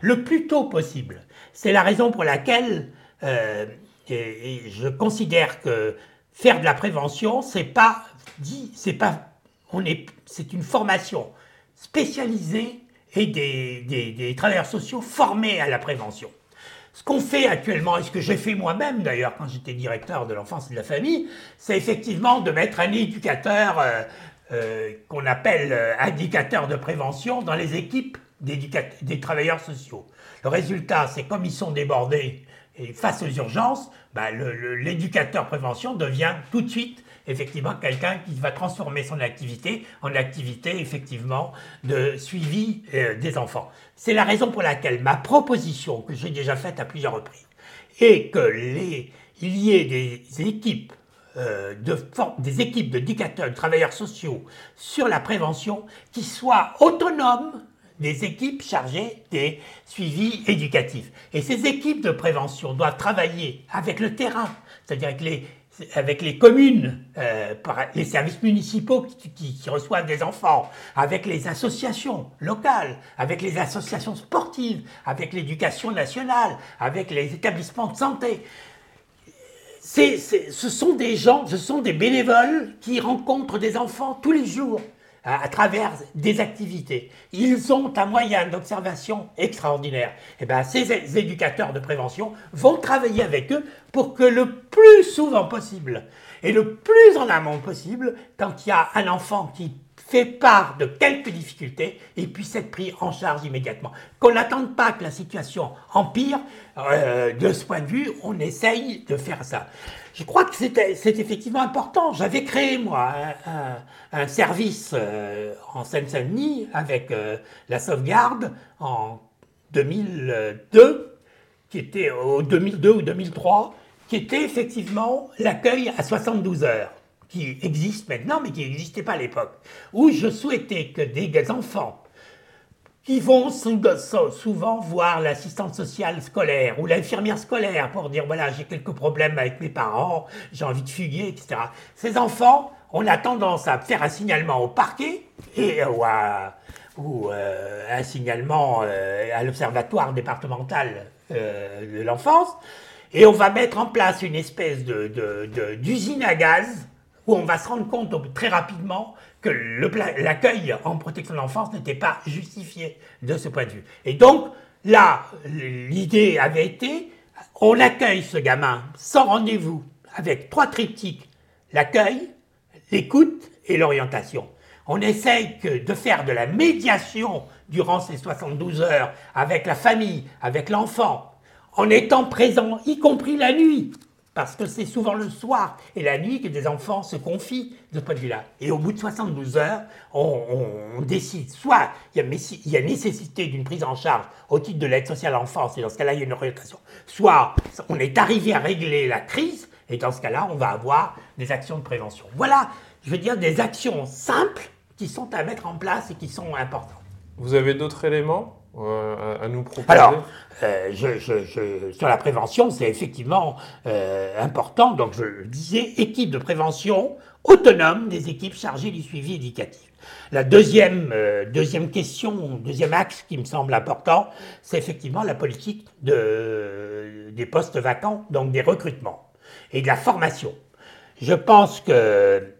le 0.00 0.22
plus 0.22 0.46
tôt 0.46 0.64
possible. 0.64 1.22
C'est 1.52 1.72
la 1.72 1.82
raison 1.82 2.10
pour 2.10 2.24
laquelle 2.24 2.90
euh, 3.22 3.66
je 4.08 4.88
considère 4.88 5.60
que 5.60 5.96
faire 6.32 6.60
de 6.60 6.64
la 6.64 6.74
prévention, 6.74 7.42
c'est 7.42 7.64
pas 7.64 8.04
dit, 8.38 8.70
c'est 8.74 8.92
pas, 8.92 9.30
on 9.72 9.84
est, 9.84 10.06
c'est 10.26 10.52
une 10.52 10.62
formation 10.62 11.30
spécialisée 11.74 12.80
et 13.14 13.26
des, 13.26 13.80
des, 14.16 14.36
travailleurs 14.36 14.66
sociaux 14.66 15.00
formés 15.00 15.60
à 15.60 15.68
la 15.68 15.78
prévention. 15.78 16.30
Ce 16.92 17.02
qu'on 17.02 17.20
fait 17.20 17.46
actuellement, 17.46 17.98
et 17.98 18.02
ce 18.02 18.10
que 18.10 18.20
j'ai 18.20 18.36
fait 18.36 18.54
moi-même 18.54 19.02
d'ailleurs 19.02 19.34
quand 19.36 19.48
j'étais 19.48 19.74
directeur 19.74 20.26
de 20.26 20.34
l'enfance 20.34 20.66
et 20.68 20.70
de 20.70 20.76
la 20.76 20.82
famille, 20.82 21.28
c'est 21.58 21.76
effectivement 21.76 22.40
de 22.40 22.50
mettre 22.50 22.80
un 22.80 22.92
éducateur 22.92 23.78
euh, 23.78 24.02
euh, 24.52 24.92
qu'on 25.08 25.24
appelle 25.26 25.96
indicateur 25.98 26.68
de 26.68 26.76
prévention 26.76 27.42
dans 27.42 27.54
les 27.54 27.76
équipes 27.76 28.18
des 28.40 29.20
travailleurs 29.20 29.60
sociaux. 29.60 30.06
Le 30.44 30.50
résultat, 30.50 31.08
c'est 31.08 31.24
comme 31.24 31.44
ils 31.44 31.52
sont 31.52 31.70
débordés 31.70 32.44
et 32.78 32.92
face 32.92 33.22
aux 33.22 33.28
urgences, 33.28 33.90
bah, 34.14 34.30
l'éducateur 34.30 35.46
prévention 35.46 35.94
devient 35.94 36.34
tout 36.50 36.62
de 36.62 36.68
suite 36.68 37.02
effectivement 37.26 37.74
quelqu'un 37.74 38.18
qui 38.24 38.34
va 38.34 38.52
transformer 38.52 39.02
son 39.02 39.18
activité 39.20 39.84
en 40.02 40.14
activité 40.14 40.78
effectivement 40.80 41.52
de 41.84 42.16
suivi 42.16 42.82
euh, 42.94 43.18
des 43.18 43.38
enfants. 43.38 43.70
C'est 43.96 44.12
la 44.12 44.24
raison 44.24 44.50
pour 44.50 44.62
laquelle 44.62 45.02
ma 45.02 45.16
proposition 45.16 46.02
que 46.02 46.14
j'ai 46.14 46.30
déjà 46.30 46.54
faite 46.54 46.78
à 46.78 46.84
plusieurs 46.84 47.14
reprises 47.14 47.48
est 47.98 48.30
que 48.30 48.38
les, 48.38 49.12
il 49.40 49.56
y 49.56 49.74
ait 49.74 49.84
des 49.84 50.46
équipes 50.46 50.92
euh, 51.36 51.74
de, 51.74 51.98
des 52.38 52.60
équipes 52.60 52.90
d'éducateurs, 52.90 53.50
de 53.50 53.54
travailleurs 53.54 53.92
sociaux 53.92 54.44
sur 54.76 55.08
la 55.08 55.18
prévention 55.18 55.86
qui 56.12 56.22
soient 56.22 56.74
autonomes 56.80 57.64
des 58.00 58.24
équipes 58.24 58.62
chargées 58.62 59.24
des 59.30 59.60
suivis 59.86 60.42
éducatifs. 60.46 61.10
Et 61.32 61.42
ces 61.42 61.66
équipes 61.66 62.02
de 62.02 62.10
prévention 62.10 62.74
doivent 62.74 62.96
travailler 62.96 63.64
avec 63.72 64.00
le 64.00 64.14
terrain, 64.14 64.48
c'est-à-dire 64.84 65.08
avec 65.08 65.20
les, 65.20 65.46
avec 65.94 66.22
les 66.22 66.38
communes, 66.38 67.04
euh, 67.18 67.54
les 67.94 68.04
services 68.04 68.42
municipaux 68.42 69.02
qui, 69.02 69.68
reçoivent 69.68 70.06
des 70.06 70.22
enfants, 70.22 70.70
avec 70.94 71.26
les 71.26 71.48
associations 71.48 72.30
locales, 72.40 72.98
avec 73.18 73.42
les 73.42 73.58
associations 73.58 74.14
sportives, 74.14 74.82
avec 75.04 75.32
l'éducation 75.32 75.90
nationale, 75.90 76.56
avec 76.80 77.10
les 77.10 77.34
établissements 77.34 77.88
de 77.88 77.96
santé. 77.96 78.42
ce 79.80 80.68
sont 80.68 80.94
des 80.94 81.16
gens, 81.16 81.46
ce 81.46 81.56
sont 81.56 81.80
des 81.80 81.92
bénévoles 81.92 82.74
qui 82.80 83.00
rencontrent 83.00 83.58
des 83.58 83.76
enfants 83.76 84.14
tous 84.14 84.32
les 84.32 84.46
jours 84.46 84.80
à, 85.26 85.48
travers 85.48 85.90
des 86.14 86.40
activités. 86.40 87.10
Ils 87.32 87.72
ont 87.72 87.92
un 87.96 88.06
moyen 88.06 88.46
d'observation 88.46 89.28
extraordinaire. 89.36 90.10
Et 90.38 90.44
eh 90.44 90.46
bien, 90.46 90.62
ces 90.62 91.18
éducateurs 91.18 91.72
de 91.72 91.80
prévention 91.80 92.32
vont 92.52 92.76
travailler 92.76 93.24
avec 93.24 93.50
eux 93.50 93.66
pour 93.92 94.14
que 94.14 94.22
le 94.22 94.60
plus 94.60 95.02
souvent 95.02 95.46
possible 95.46 96.04
et 96.42 96.52
le 96.52 96.76
plus 96.76 97.16
en 97.18 97.28
amont 97.28 97.58
possible, 97.58 98.14
quand 98.36 98.64
il 98.64 98.68
y 98.68 98.72
a 98.72 98.88
un 98.94 99.08
enfant 99.08 99.52
qui 99.54 99.72
fait 99.96 100.24
part 100.24 100.76
de 100.78 100.86
quelques 100.86 101.30
difficultés 101.30 101.98
et 102.16 102.28
puisse 102.28 102.54
être 102.54 102.70
pris 102.70 102.94
en 103.00 103.10
charge 103.10 103.44
immédiatement. 103.44 103.90
Qu'on 104.20 104.34
n'attende 104.34 104.76
pas 104.76 104.92
que 104.92 105.02
la 105.02 105.10
situation 105.10 105.72
empire, 105.92 106.38
euh, 106.78 107.32
de 107.32 107.52
ce 107.52 107.64
point 107.64 107.80
de 107.80 107.86
vue, 107.86 108.12
on 108.22 108.38
essaye 108.38 109.04
de 109.08 109.16
faire 109.16 109.44
ça. 109.44 109.66
Je 110.16 110.24
crois 110.24 110.46
que 110.46 110.56
c'est 110.56 111.18
effectivement 111.18 111.60
important. 111.60 112.14
J'avais 112.14 112.42
créé, 112.42 112.78
moi, 112.78 113.14
un, 114.12 114.26
service 114.26 114.92
euh, 114.94 115.52
en 115.74 115.84
Seine-Saint-Denis 115.84 116.68
avec 116.72 117.10
euh, 117.10 117.36
la 117.68 117.78
sauvegarde 117.78 118.50
en 118.80 119.20
2002, 119.72 121.18
qui 121.68 121.78
était 121.78 122.10
au 122.10 122.40
2002 122.40 122.90
ou 122.90 123.02
2003, 123.02 123.74
qui 124.08 124.16
était 124.16 124.42
effectivement 124.42 125.28
l'accueil 125.38 125.92
à 125.98 126.02
72 126.02 126.64
heures 126.64 126.94
qui 127.28 127.58
existe 127.60 128.08
maintenant, 128.08 128.40
mais 128.42 128.52
qui 128.52 128.60
n'existait 128.60 129.02
pas 129.02 129.12
à 129.12 129.18
l'époque, 129.18 129.52
où 129.92 130.10
je 130.10 130.30
souhaitais 130.30 130.92
que 130.92 131.02
des 131.02 131.50
enfants 131.50 132.02
qui 133.06 133.20
vont 133.20 133.50
souvent 133.50 134.80
voir 134.80 135.20
l'assistante 135.20 135.76
sociale 135.76 136.20
scolaire 136.20 136.80
ou 136.80 136.86
l'infirmière 136.86 137.38
scolaire 137.38 137.92
pour 137.92 138.10
dire 138.10 138.26
voilà 138.26 138.50
j'ai 138.50 138.64
quelques 138.64 138.90
problèmes 138.90 139.38
avec 139.38 139.60
mes 139.60 139.68
parents, 139.68 140.26
j'ai 140.52 140.64
envie 140.64 140.82
de 140.82 140.88
fuguer, 140.88 141.28
etc. 141.28 141.60
Ces 141.94 142.18
enfants, 142.18 142.72
on 142.92 143.06
a 143.06 143.16
tendance 143.16 143.68
à 143.68 143.78
faire 143.78 144.02
un 144.02 144.08
signalement 144.08 144.58
au 144.58 144.66
parquet 144.66 145.22
et 145.56 145.84
ou, 145.84 147.30
euh, 147.30 147.96
un 147.96 148.02
signalement 148.02 148.80
euh, 148.82 149.28
à 149.32 149.44
l'observatoire 149.44 150.12
départemental 150.12 151.06
euh, 151.30 151.98
de 151.98 152.02
l'enfance 152.02 152.48
et 153.12 153.24
on 153.24 153.32
va 153.32 153.50
mettre 153.50 153.78
en 153.78 153.86
place 153.86 154.22
une 154.22 154.34
espèce 154.34 154.84
d'usine 154.84 156.18
de, 156.18 156.24
à 156.24 156.34
gaz 156.34 156.88
où 157.28 157.36
on 157.36 157.44
va 157.44 157.58
se 157.58 157.68
rendre 157.68 157.88
compte 157.88 158.34
très 158.34 158.48
rapidement 158.48 159.14
que 159.46 160.22
l'accueil 160.22 160.74
en 160.84 160.96
protection 160.96 161.34
de 161.34 161.38
l'enfance 161.38 161.72
n'était 161.72 161.94
pas 161.94 162.20
justifié 162.26 162.98
de 163.22 163.36
ce 163.36 163.48
point 163.48 163.64
de 163.64 163.70
vue. 163.70 163.84
Et 164.04 164.14
donc, 164.14 164.48
là, 164.84 165.22
l'idée 165.44 166.38
avait 166.38 166.66
été, 166.66 167.12
on 167.60 167.78
accueille 167.80 168.22
ce 168.22 168.38
gamin 168.38 168.82
sans 168.96 169.24
rendez-vous, 169.24 169.84
avec 170.14 170.50
trois 170.50 170.66
triptyques, 170.66 171.28
l'accueil, 171.72 172.30
l'écoute 172.90 173.50
et 173.66 173.76
l'orientation. 173.76 174.48
On 174.86 175.00
essaye 175.00 175.58
de 175.64 175.94
faire 175.94 176.24
de 176.24 176.32
la 176.32 176.46
médiation 176.46 177.44
durant 177.68 178.00
ces 178.00 178.16
72 178.16 178.80
heures 178.82 179.12
avec 179.34 179.66
la 179.66 179.74
famille, 179.74 180.24
avec 180.40 180.70
l'enfant, 180.70 181.34
en 181.76 181.90
étant 181.90 182.24
présent, 182.24 182.78
y 182.86 182.98
compris 182.98 183.36
la 183.36 183.52
nuit, 183.52 183.92
parce 184.36 184.54
que 184.54 184.66
c'est 184.66 184.84
souvent 184.84 185.14
le 185.14 185.30
soir 185.30 185.78
et 185.96 186.02
la 186.02 186.18
nuit 186.18 186.42
que 186.42 186.48
des 186.48 186.66
enfants 186.66 187.02
se 187.02 187.16
confient 187.16 187.74
de 187.90 188.00
ce 188.00 188.04
point 188.04 188.14
de 188.14 188.20
vue-là. 188.20 188.44
Et 188.60 188.70
au 188.70 188.76
bout 188.76 188.92
de 188.92 188.98
72 188.98 189.56
heures, 189.56 189.80
on, 190.12 191.00
décide, 191.00 191.48
soit 191.48 191.88
il 192.14 192.18
y, 192.18 192.76
a, 192.76 192.82
nécessité 192.82 193.46
d'une 193.46 193.64
prise 193.64 193.82
en 193.82 193.94
charge 193.94 194.26
au 194.50 194.58
titre 194.58 194.78
de 194.78 194.86
l'aide 194.86 195.06
sociale 195.06 195.32
à 195.32 195.38
l'enfance, 195.38 195.78
et 195.78 195.80
dans 195.80 195.88
ce 195.88 195.96
cas-là, 195.96 196.12
il 196.12 196.18
y 196.18 196.22
a 196.22 196.26
une 196.26 196.34
orientation, 196.34 196.78
soit 197.06 197.56
on 197.88 197.98
est 197.98 198.18
arrivé 198.18 198.52
à 198.52 198.58
régler 198.58 199.08
la 199.08 199.20
crise, 199.20 199.70
et 199.88 199.96
dans 199.96 200.12
ce 200.12 200.20
cas-là, 200.20 200.46
on 200.50 200.56
va 200.56 200.68
avoir 200.68 201.16
des 201.38 201.50
actions 201.50 201.78
de 201.78 201.82
prévention. 201.82 202.26
Voilà, 202.36 202.68
je 203.04 203.10
veux 203.10 203.18
dire, 203.18 203.38
des 203.38 203.58
actions 203.58 204.04
simples 204.04 204.68
qui 204.98 205.08
sont 205.08 205.32
à 205.32 205.44
mettre 205.44 205.66
en 205.66 205.78
place 205.78 206.10
et 206.10 206.14
qui 206.14 206.28
sont 206.28 206.54
importantes. 206.54 207.00
Vous 207.38 207.54
avez 207.54 207.72
d'autres 207.72 208.04
éléments? 208.04 208.55
Euh, 208.78 209.36
à 209.40 209.48
nous 209.48 209.62
proposer 209.62 209.86
Alors, 209.88 210.26
euh, 210.62 210.92
sur 210.92 212.08
la 212.08 212.16
prévention, 212.18 212.70
c'est 212.70 212.88
effectivement 212.88 213.56
euh, 213.86 214.42
important. 214.42 214.92
Donc, 214.92 215.14
je 215.14 215.44
disais, 215.46 215.94
équipe 215.96 216.30
de 216.30 216.36
prévention 216.36 217.16
autonome 217.42 218.08
des 218.08 218.28
équipes 218.28 218.54
chargées 218.54 218.90
du 218.90 219.02
suivi 219.02 219.36
éducatif. 219.36 219.80
La 220.30 220.44
deuxième, 220.44 221.12
deuxième 221.52 221.90
question, 221.90 222.60
deuxième 222.62 222.92
axe 222.92 223.24
qui 223.26 223.38
me 223.38 223.44
semble 223.44 223.72
important, 223.72 224.28
c'est 224.62 224.78
effectivement 224.78 225.22
la 225.22 225.34
politique 225.34 225.86
de, 226.02 227.30
des 227.32 227.46
postes 227.46 227.78
vacants, 227.78 228.26
donc 228.30 228.52
des 228.52 228.60
recrutements 228.60 229.30
et 229.72 229.80
de 229.80 229.86
la 229.86 229.96
formation. 229.96 230.54
Je 231.20 231.34
pense 231.34 231.80
que 231.80 232.55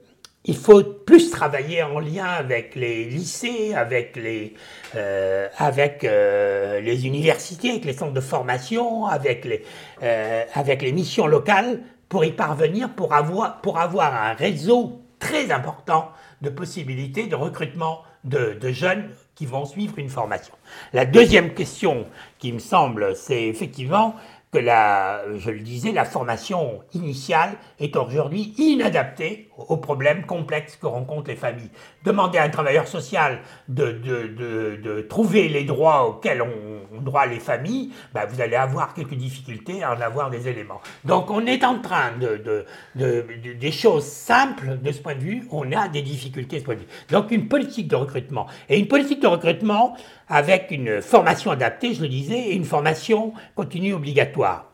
il 0.47 0.57
faut 0.57 0.83
plus 0.83 1.31
travailler 1.31 1.83
en 1.83 1.99
lien 1.99 2.25
avec 2.25 2.77
les 2.77 3.05
lycées, 3.05 3.75
avec 3.75 4.17
les, 4.17 4.55
euh, 4.95 5.49
avec, 5.59 6.05
euh, 6.05 6.81
les 6.81 7.07
universités, 7.07 7.71
avec 7.71 7.85
les 7.85 7.93
centres 7.93 8.13
de 8.13 8.21
formation, 8.21 9.07
avec 9.07 9.45
les, 9.45 9.65
euh, 10.03 10.45
avec 10.55 10.83
les 10.83 10.93
missions 10.93 11.27
locales 11.27 11.81
pour 12.09 12.25
y 12.25 12.31
parvenir, 12.31 12.91
pour 12.95 13.13
avoir, 13.13 13.61
pour 13.61 13.79
avoir 13.81 14.15
un 14.15 14.35
réseau 14.35 15.03
très 15.19 15.51
important 15.51 16.11
de 16.43 16.51
possibilités 16.51 17.27
de 17.27 17.35
recrutement 17.35 18.03
de, 18.23 18.57
de 18.61 18.71
jeunes 18.71 19.09
qui 19.35 19.47
vont 19.47 19.65
suivre 19.65 19.99
une 19.99 20.09
formation. 20.09 20.55
La 20.93 21.07
deuxième 21.07 21.55
question 21.55 22.07
qui 22.39 22.53
me 22.53 22.61
semble, 22.61 23.17
c'est 23.17 23.45
effectivement 23.49 24.15
que 24.53 24.59
la, 24.59 25.23
je 25.37 25.51
le 25.51 25.61
disais, 25.61 25.91
la 25.91 26.05
formation 26.05 26.83
initiale 26.95 27.57
est 27.81 27.97
aujourd'hui 27.97 28.55
inadaptée 28.59 29.46
aux 29.57 29.77
problèmes 29.77 30.27
complexes 30.27 30.77
que 30.77 30.87
rencontrent 30.87 31.29
les 31.29 31.37
familles. 31.37 31.71
Demander 32.05 32.39
à 32.39 32.45
un 32.45 32.49
travailleur 32.51 32.87
social 32.87 33.41
de, 33.69 33.93
de, 33.93 34.77
de, 34.83 35.01
trouver 35.03 35.49
les 35.49 35.65
droits 35.65 36.09
auxquels 36.09 36.43
ont, 36.43 37.01
droit 37.01 37.27
les 37.27 37.41
familles, 37.41 37.93
ben 38.13 38.27
vous 38.27 38.41
allez 38.41 38.57
avoir 38.57 38.95
quelques 38.95 39.15
difficultés 39.15 39.83
à 39.83 39.95
en 39.95 40.01
avoir 40.01 40.31
des 40.31 40.49
éléments. 40.49 40.81
Donc 41.05 41.31
on 41.31 41.47
est 41.47 41.65
en 41.65 41.79
train 41.81 42.13
de, 42.19 42.67
des 42.95 43.73
choses 43.73 44.05
simples 44.05 44.79
de 44.81 44.93
ce 44.93 45.01
point 45.01 45.15
de 45.15 45.21
vue, 45.21 45.49
on 45.51 45.73
a 45.73 45.89
des 45.89 46.03
difficultés 46.03 46.57
de 46.57 46.61
ce 46.61 46.65
point 46.65 46.75
de 46.75 46.81
vue. 46.81 46.87
Donc 47.11 47.31
une 47.31 47.49
politique 47.49 47.89
de 47.89 47.97
recrutement. 47.97 48.47
Et 48.69 48.79
une 48.79 48.89
politique 48.89 49.21
de 49.21 49.27
recrutement 49.27 49.97
avec 50.29 50.71
une 50.71 51.01
formation 51.01 51.51
adaptée, 51.51 51.95
je 51.95 52.03
le 52.03 52.09
disais, 52.09 52.39
et 52.39 52.55
une 52.55 52.65
formation 52.65 53.33
continue 53.55 53.95
obligatoire. 53.95 54.67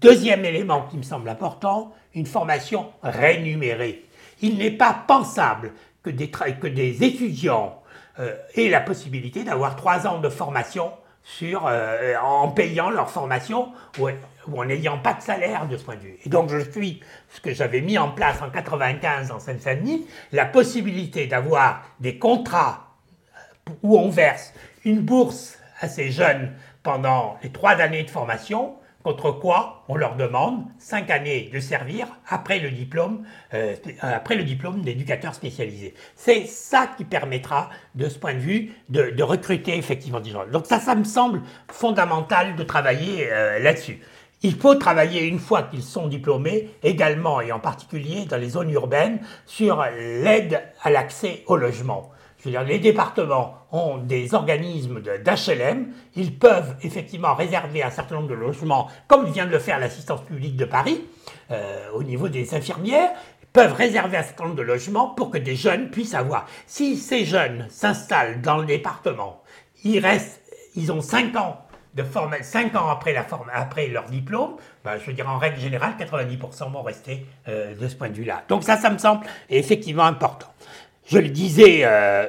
Deuxième 0.00 0.44
élément 0.44 0.82
qui 0.82 0.96
me 0.96 1.02
semble 1.02 1.28
important, 1.28 1.92
une 2.14 2.26
formation 2.26 2.86
rémunérée. 3.02 4.04
Il 4.42 4.58
n'est 4.58 4.70
pas 4.70 5.04
pensable 5.06 5.72
que 6.02 6.10
des, 6.10 7.04
étudiants 7.04 7.82
euh, 8.18 8.34
aient 8.54 8.68
la 8.68 8.80
possibilité 8.80 9.44
d'avoir 9.44 9.76
trois 9.76 10.06
ans 10.06 10.20
de 10.20 10.28
formation 10.28 10.92
euh, 11.42 12.14
en 12.22 12.48
payant 12.48 12.90
leur 12.90 13.10
formation 13.10 13.72
ou, 13.98 14.08
en 14.56 14.64
n'ayant 14.64 14.98
pas 14.98 15.12
de 15.14 15.20
salaire 15.20 15.68
de 15.68 15.76
ce 15.76 15.84
point 15.84 15.96
de 15.96 16.00
vue. 16.00 16.16
Et 16.24 16.28
donc 16.28 16.48
je 16.48 16.58
suis, 16.70 17.00
ce 17.28 17.40
que 17.40 17.52
j'avais 17.52 17.82
mis 17.82 17.98
en 17.98 18.10
place 18.10 18.40
en 18.40 18.50
95 18.50 19.30
en 19.30 19.38
Seine-Saint-Denis, 19.38 20.06
la 20.32 20.46
possibilité 20.46 21.26
d'avoir 21.26 21.82
des 22.00 22.18
contrats 22.18 22.94
où 23.82 23.98
on 23.98 24.08
verse 24.08 24.54
une 24.84 25.02
bourse 25.02 25.58
à 25.80 25.88
ces 25.88 26.10
jeunes 26.10 26.54
pendant 26.82 27.36
les 27.42 27.52
trois 27.52 27.72
années 27.72 28.04
de 28.04 28.10
formation, 28.10 28.77
contre 29.08 29.30
quoi 29.30 29.84
on 29.88 29.96
leur 29.96 30.16
demande 30.16 30.66
cinq 30.78 31.10
années 31.10 31.48
de 31.50 31.60
servir 31.60 32.08
après 32.28 32.58
le 32.58 32.70
diplôme, 32.70 33.24
euh, 33.54 33.74
après 34.02 34.36
d'éducateur 34.36 35.34
spécialisé. 35.34 35.94
C'est 36.14 36.44
ça 36.44 36.90
qui 36.94 37.04
permettra, 37.04 37.70
de 37.94 38.06
ce 38.10 38.18
point 38.18 38.34
de 38.34 38.38
vue, 38.38 38.72
de, 38.90 39.22
recruter 39.22 39.78
effectivement 39.78 40.20
des 40.20 40.28
gens. 40.30 40.46
Donc 40.52 40.66
ça, 40.66 40.78
ça 40.78 40.94
me 40.94 41.04
semble 41.04 41.40
fondamental 41.70 42.54
de 42.54 42.62
travailler 42.62 43.28
euh, 43.32 43.58
là-dessus. 43.60 43.98
Il 44.42 44.54
faut 44.54 44.74
travailler 44.74 45.26
une 45.26 45.38
fois 45.38 45.62
qu'ils 45.62 45.82
sont 45.82 46.06
diplômés, 46.06 46.68
également 46.82 47.40
et 47.40 47.50
en 47.50 47.60
particulier 47.60 48.26
dans 48.26 48.36
les 48.36 48.50
zones 48.50 48.70
urbaines, 48.70 49.20
sur 49.46 49.82
l'aide 49.96 50.62
à 50.82 50.90
l'accès 50.90 51.44
au 51.46 51.56
logement. 51.56 52.12
Je 52.38 52.44
veux 52.44 52.50
dire, 52.52 52.62
les 52.62 52.78
départements 52.78 53.54
ont 53.72 53.98
des 53.98 54.32
organismes 54.32 55.00
d'HLM, 55.00 55.88
ils 56.14 56.38
peuvent 56.38 56.76
effectivement 56.82 57.34
réserver 57.34 57.82
un 57.82 57.90
certain 57.90 58.16
nombre 58.16 58.28
de 58.28 58.34
logements, 58.34 58.88
comme 59.08 59.26
vient 59.26 59.46
de 59.46 59.50
le 59.50 59.58
faire 59.58 59.78
l'assistance 59.78 60.22
publique 60.22 60.56
de 60.56 60.64
Paris, 60.64 61.04
euh, 61.50 61.90
au 61.94 62.04
niveau 62.04 62.28
des 62.28 62.54
infirmières, 62.54 63.10
peuvent 63.52 63.72
réserver 63.72 64.18
un 64.18 64.22
certain 64.22 64.44
nombre 64.44 64.56
de 64.56 64.62
logements 64.62 65.08
pour 65.08 65.30
que 65.30 65.38
des 65.38 65.56
jeunes 65.56 65.90
puissent 65.90 66.14
avoir. 66.14 66.46
Si 66.66 66.96
ces 66.96 67.24
jeunes 67.24 67.66
s'installent 67.70 68.40
dans 68.40 68.58
le 68.58 68.66
département, 68.66 69.42
ils 69.82 69.98
restent, 69.98 70.40
ils 70.76 70.92
ont 70.92 71.00
5 71.00 71.34
ans 71.36 71.64
de 71.94 72.04
5 72.42 72.76
ans 72.76 72.88
après, 72.88 73.12
la 73.12 73.24
forme, 73.24 73.50
après 73.52 73.88
leur 73.88 74.04
diplôme, 74.04 74.56
ben, 74.84 74.98
je 74.98 75.06
veux 75.06 75.12
dire 75.12 75.28
en 75.28 75.38
règle 75.38 75.58
générale, 75.58 75.94
90% 75.98 76.70
vont 76.70 76.82
rester 76.82 77.26
euh, 77.48 77.74
de 77.74 77.88
ce 77.88 77.96
point 77.96 78.08
de 78.08 78.14
vue-là. 78.14 78.44
Donc 78.48 78.62
ça, 78.62 78.76
ça 78.76 78.90
me 78.90 78.98
semble 78.98 79.26
effectivement 79.50 80.04
important. 80.04 80.46
Je 81.08 81.18
le 81.18 81.30
disais 81.30 81.80
euh, 81.84 82.26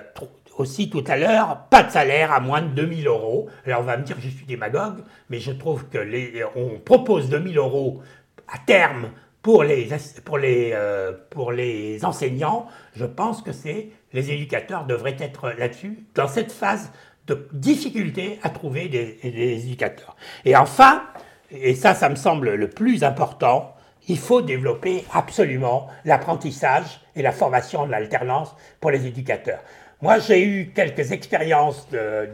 aussi 0.58 0.90
tout 0.90 1.04
à 1.08 1.18
l'heure, 1.18 1.66
pas 1.70 1.84
de 1.84 1.92
salaire 1.92 2.32
à 2.32 2.40
moins 2.40 2.62
de 2.62 2.70
2000 2.70 3.08
euros. 3.08 3.50
Alors 3.66 3.82
on 3.82 3.84
va 3.84 3.98
me 3.98 4.04
dire 4.04 4.16
que 4.16 4.22
je 4.22 4.30
suis 4.30 4.46
démagogue, 4.46 5.04
mais 5.30 5.40
je 5.40 5.52
trouve 5.52 5.90
que 5.90 5.98
les, 5.98 6.44
on 6.56 6.80
propose 6.80 7.30
2000 7.30 7.58
euros 7.58 8.02
à 8.48 8.58
terme 8.58 9.10
pour 9.42 9.64
les, 9.64 9.90
pour 10.24 10.38
les, 10.38 10.72
euh, 10.74 11.12
pour 11.30 11.52
les 11.52 12.06
enseignants. 12.06 12.68
Je 12.96 13.06
pense 13.06 13.42
que 13.42 13.52
c'est 13.52 13.90
les 14.14 14.32
éducateurs 14.32 14.86
devraient 14.86 15.18
être 15.20 15.52
là-dessus, 15.58 16.06
dans 16.16 16.28
cette 16.28 16.52
phase 16.52 16.92
de 17.28 17.48
difficulté 17.52 18.40
à 18.44 18.50
trouver 18.50 18.88
des, 18.88 19.20
éducateurs. 19.66 20.16
Et 20.46 20.56
enfin, 20.56 21.04
et 21.52 21.76
ça, 21.76 21.94
ça 21.94 22.10
me 22.10 22.16
semble 22.16 22.54
le 22.56 22.70
plus 22.70 23.04
important, 23.04 23.76
il 24.08 24.18
faut 24.18 24.42
développer 24.42 25.06
absolument 25.14 25.88
l'apprentissage 26.06 27.02
et 27.16 27.22
la 27.22 27.32
formation 27.32 27.86
de 27.86 27.92
l'alternance 27.92 28.56
pour 28.80 28.92
les 28.92 29.06
éducateurs. 29.06 29.62
Moi, 30.02 30.20
j'ai 30.20 30.44
eu 30.44 30.72
quelques 30.74 31.12
expériences 31.12 31.88
de, 31.90 32.30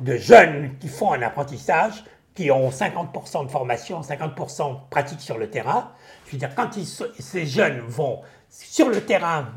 de, 0.00 0.16
jeunes 0.16 0.76
qui 0.80 0.88
font 0.88 1.12
un 1.12 1.22
apprentissage, 1.22 2.02
qui 2.34 2.50
ont 2.50 2.70
50% 2.70 3.44
de 3.44 3.50
formation, 3.50 4.00
50% 4.00 4.70
de 4.70 4.76
pratique 4.88 5.20
sur 5.20 5.36
le 5.36 5.50
terrain. 5.50 5.92
Je 6.26 6.32
veux 6.32 6.38
dire, 6.38 6.54
quand 6.54 6.70
ces 6.72 7.46
jeunes 7.46 7.80
vont 7.80 8.20
sur 8.48 8.88
le 8.88 9.02
terrain 9.02 9.48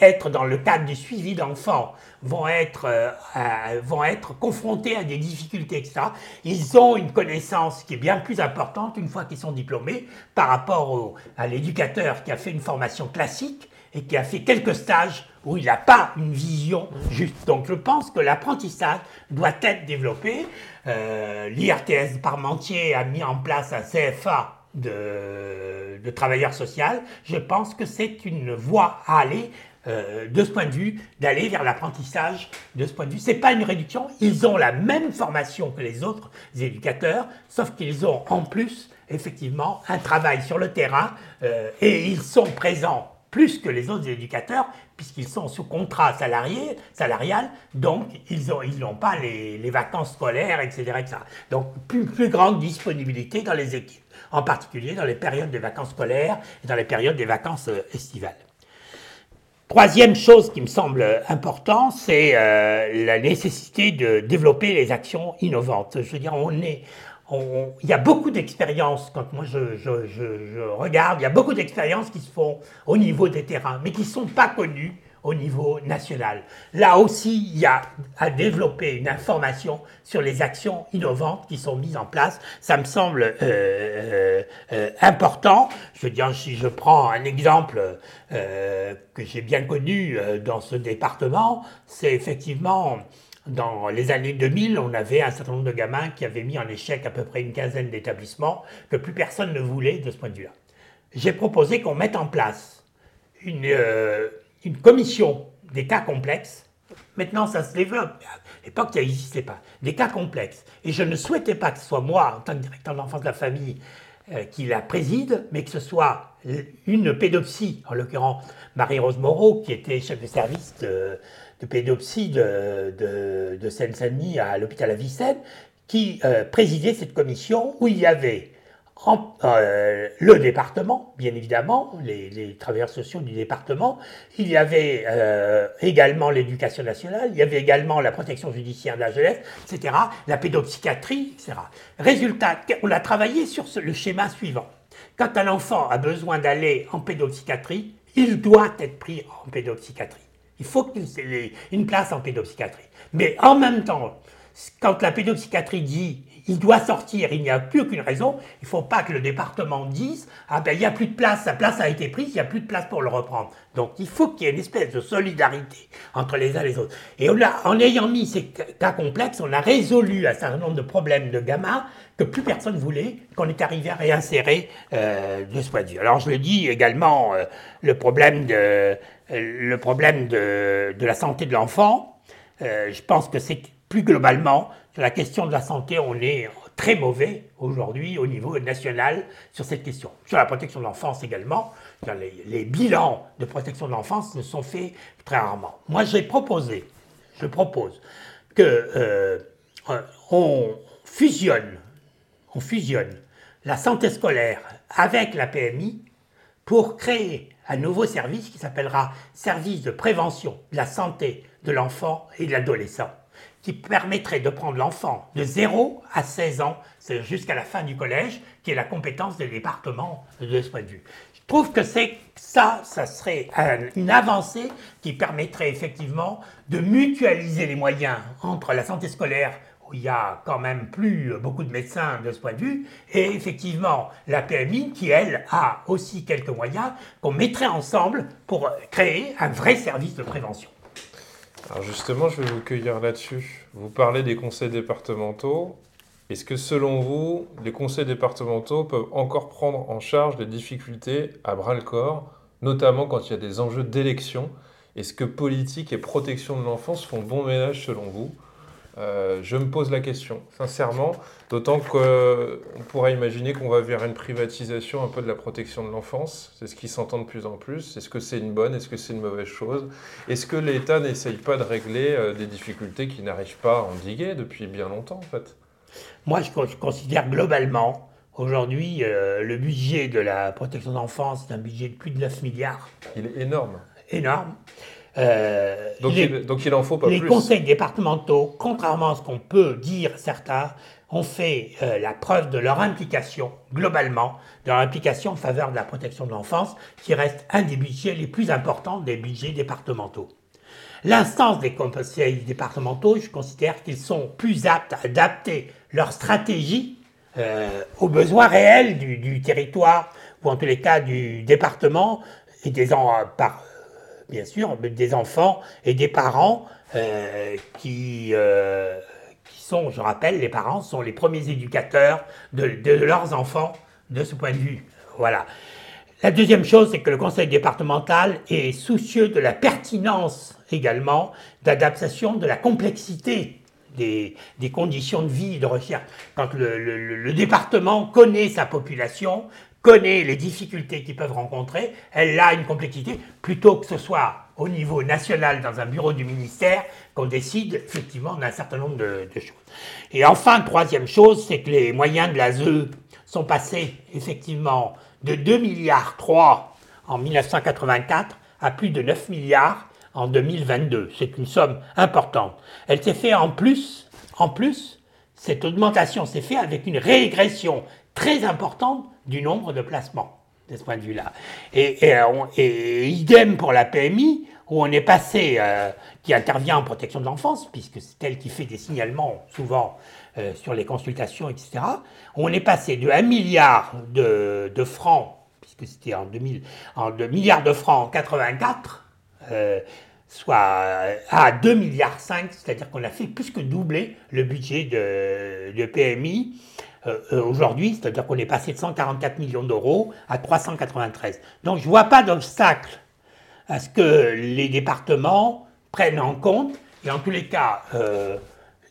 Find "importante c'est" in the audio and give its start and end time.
61.28-62.30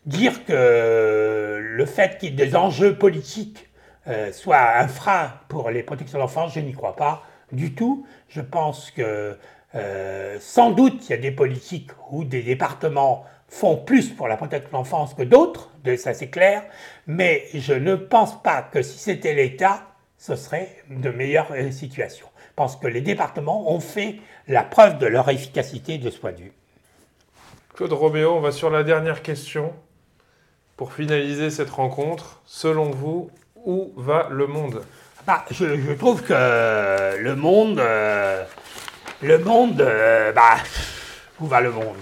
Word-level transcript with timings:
dire 0.05 0.45
que 0.45 1.59
le 1.61 1.85
fait 1.85 2.17
qu'il 2.17 2.29
y 2.29 2.33
ait 2.33 2.45
des 2.45 2.55
enjeux 2.55 2.95
politiques 2.95 3.63
soit 4.31 4.77
un 4.77 4.87
frein 4.87 5.33
pour 5.49 5.69
les 5.69 5.83
protections 5.83 6.17
d'enfance, 6.17 6.53
je 6.53 6.61
n'y 6.61 6.71
crois 6.71 6.95
pas 6.95 7.23
du 7.51 7.73
tout. 7.73 8.05
Je 8.29 8.39
pense 8.39 8.89
que 8.89 9.37
sans 10.39 10.71
doute 10.71 11.09
il 11.09 11.09
y 11.09 11.13
a 11.13 11.17
des 11.17 11.31
politiques 11.31 11.91
ou 12.11 12.23
des 12.23 12.41
départements 12.41 13.25
font 13.47 13.77
plus 13.77 14.09
pour 14.09 14.27
la 14.27 14.37
protection 14.37 14.69
de 14.69 14.73
l'enfance 14.73 15.13
que 15.13 15.23
d'autres, 15.23 15.69
ça 15.95 16.13
c'est 16.13 16.29
clair, 16.29 16.63
mais 17.05 17.45
je 17.53 17.73
ne 17.73 17.95
pense 17.95 18.41
pas 18.41 18.61
que 18.61 18.81
si 18.81 18.97
c'était 18.97 19.33
l'État, 19.33 19.83
ce 20.17 20.35
serait 20.35 20.83
de 20.89 21.09
meilleures 21.09 21.51
euh, 21.51 21.71
situations. 21.71 22.27
Je 22.49 22.53
pense 22.55 22.75
que 22.75 22.87
les 22.87 23.01
départements 23.01 23.71
ont 23.71 23.79
fait 23.79 24.17
la 24.47 24.63
preuve 24.63 24.97
de 24.97 25.05
leur 25.05 25.29
efficacité 25.29 25.97
de 25.97 26.09
ce 26.09 26.19
point 26.19 26.31
de 26.31 26.37
vue. 26.37 26.51
Claude 27.75 27.93
Roméo, 27.93 28.33
on 28.33 28.39
va 28.39 28.51
sur 28.51 28.69
la 28.69 28.83
dernière 28.83 29.21
question. 29.21 29.73
Pour 30.75 30.93
finaliser 30.93 31.49
cette 31.49 31.69
rencontre, 31.69 32.41
selon 32.45 32.91
vous, 32.91 33.31
où 33.55 33.93
va 33.95 34.27
le 34.29 34.47
monde? 34.47 34.83
Bah, 35.25 35.43
je, 35.51 35.93
trouve 35.93 36.23
que 36.23 37.17
le 37.17 37.35
monde, 37.35 37.79
euh, 37.79 38.43
le 39.21 39.39
monde, 39.39 39.81
euh, 39.81 40.31
bah, 40.31 40.57
où 41.39 41.47
va 41.47 41.61
le 41.61 41.71
monde? 41.71 41.97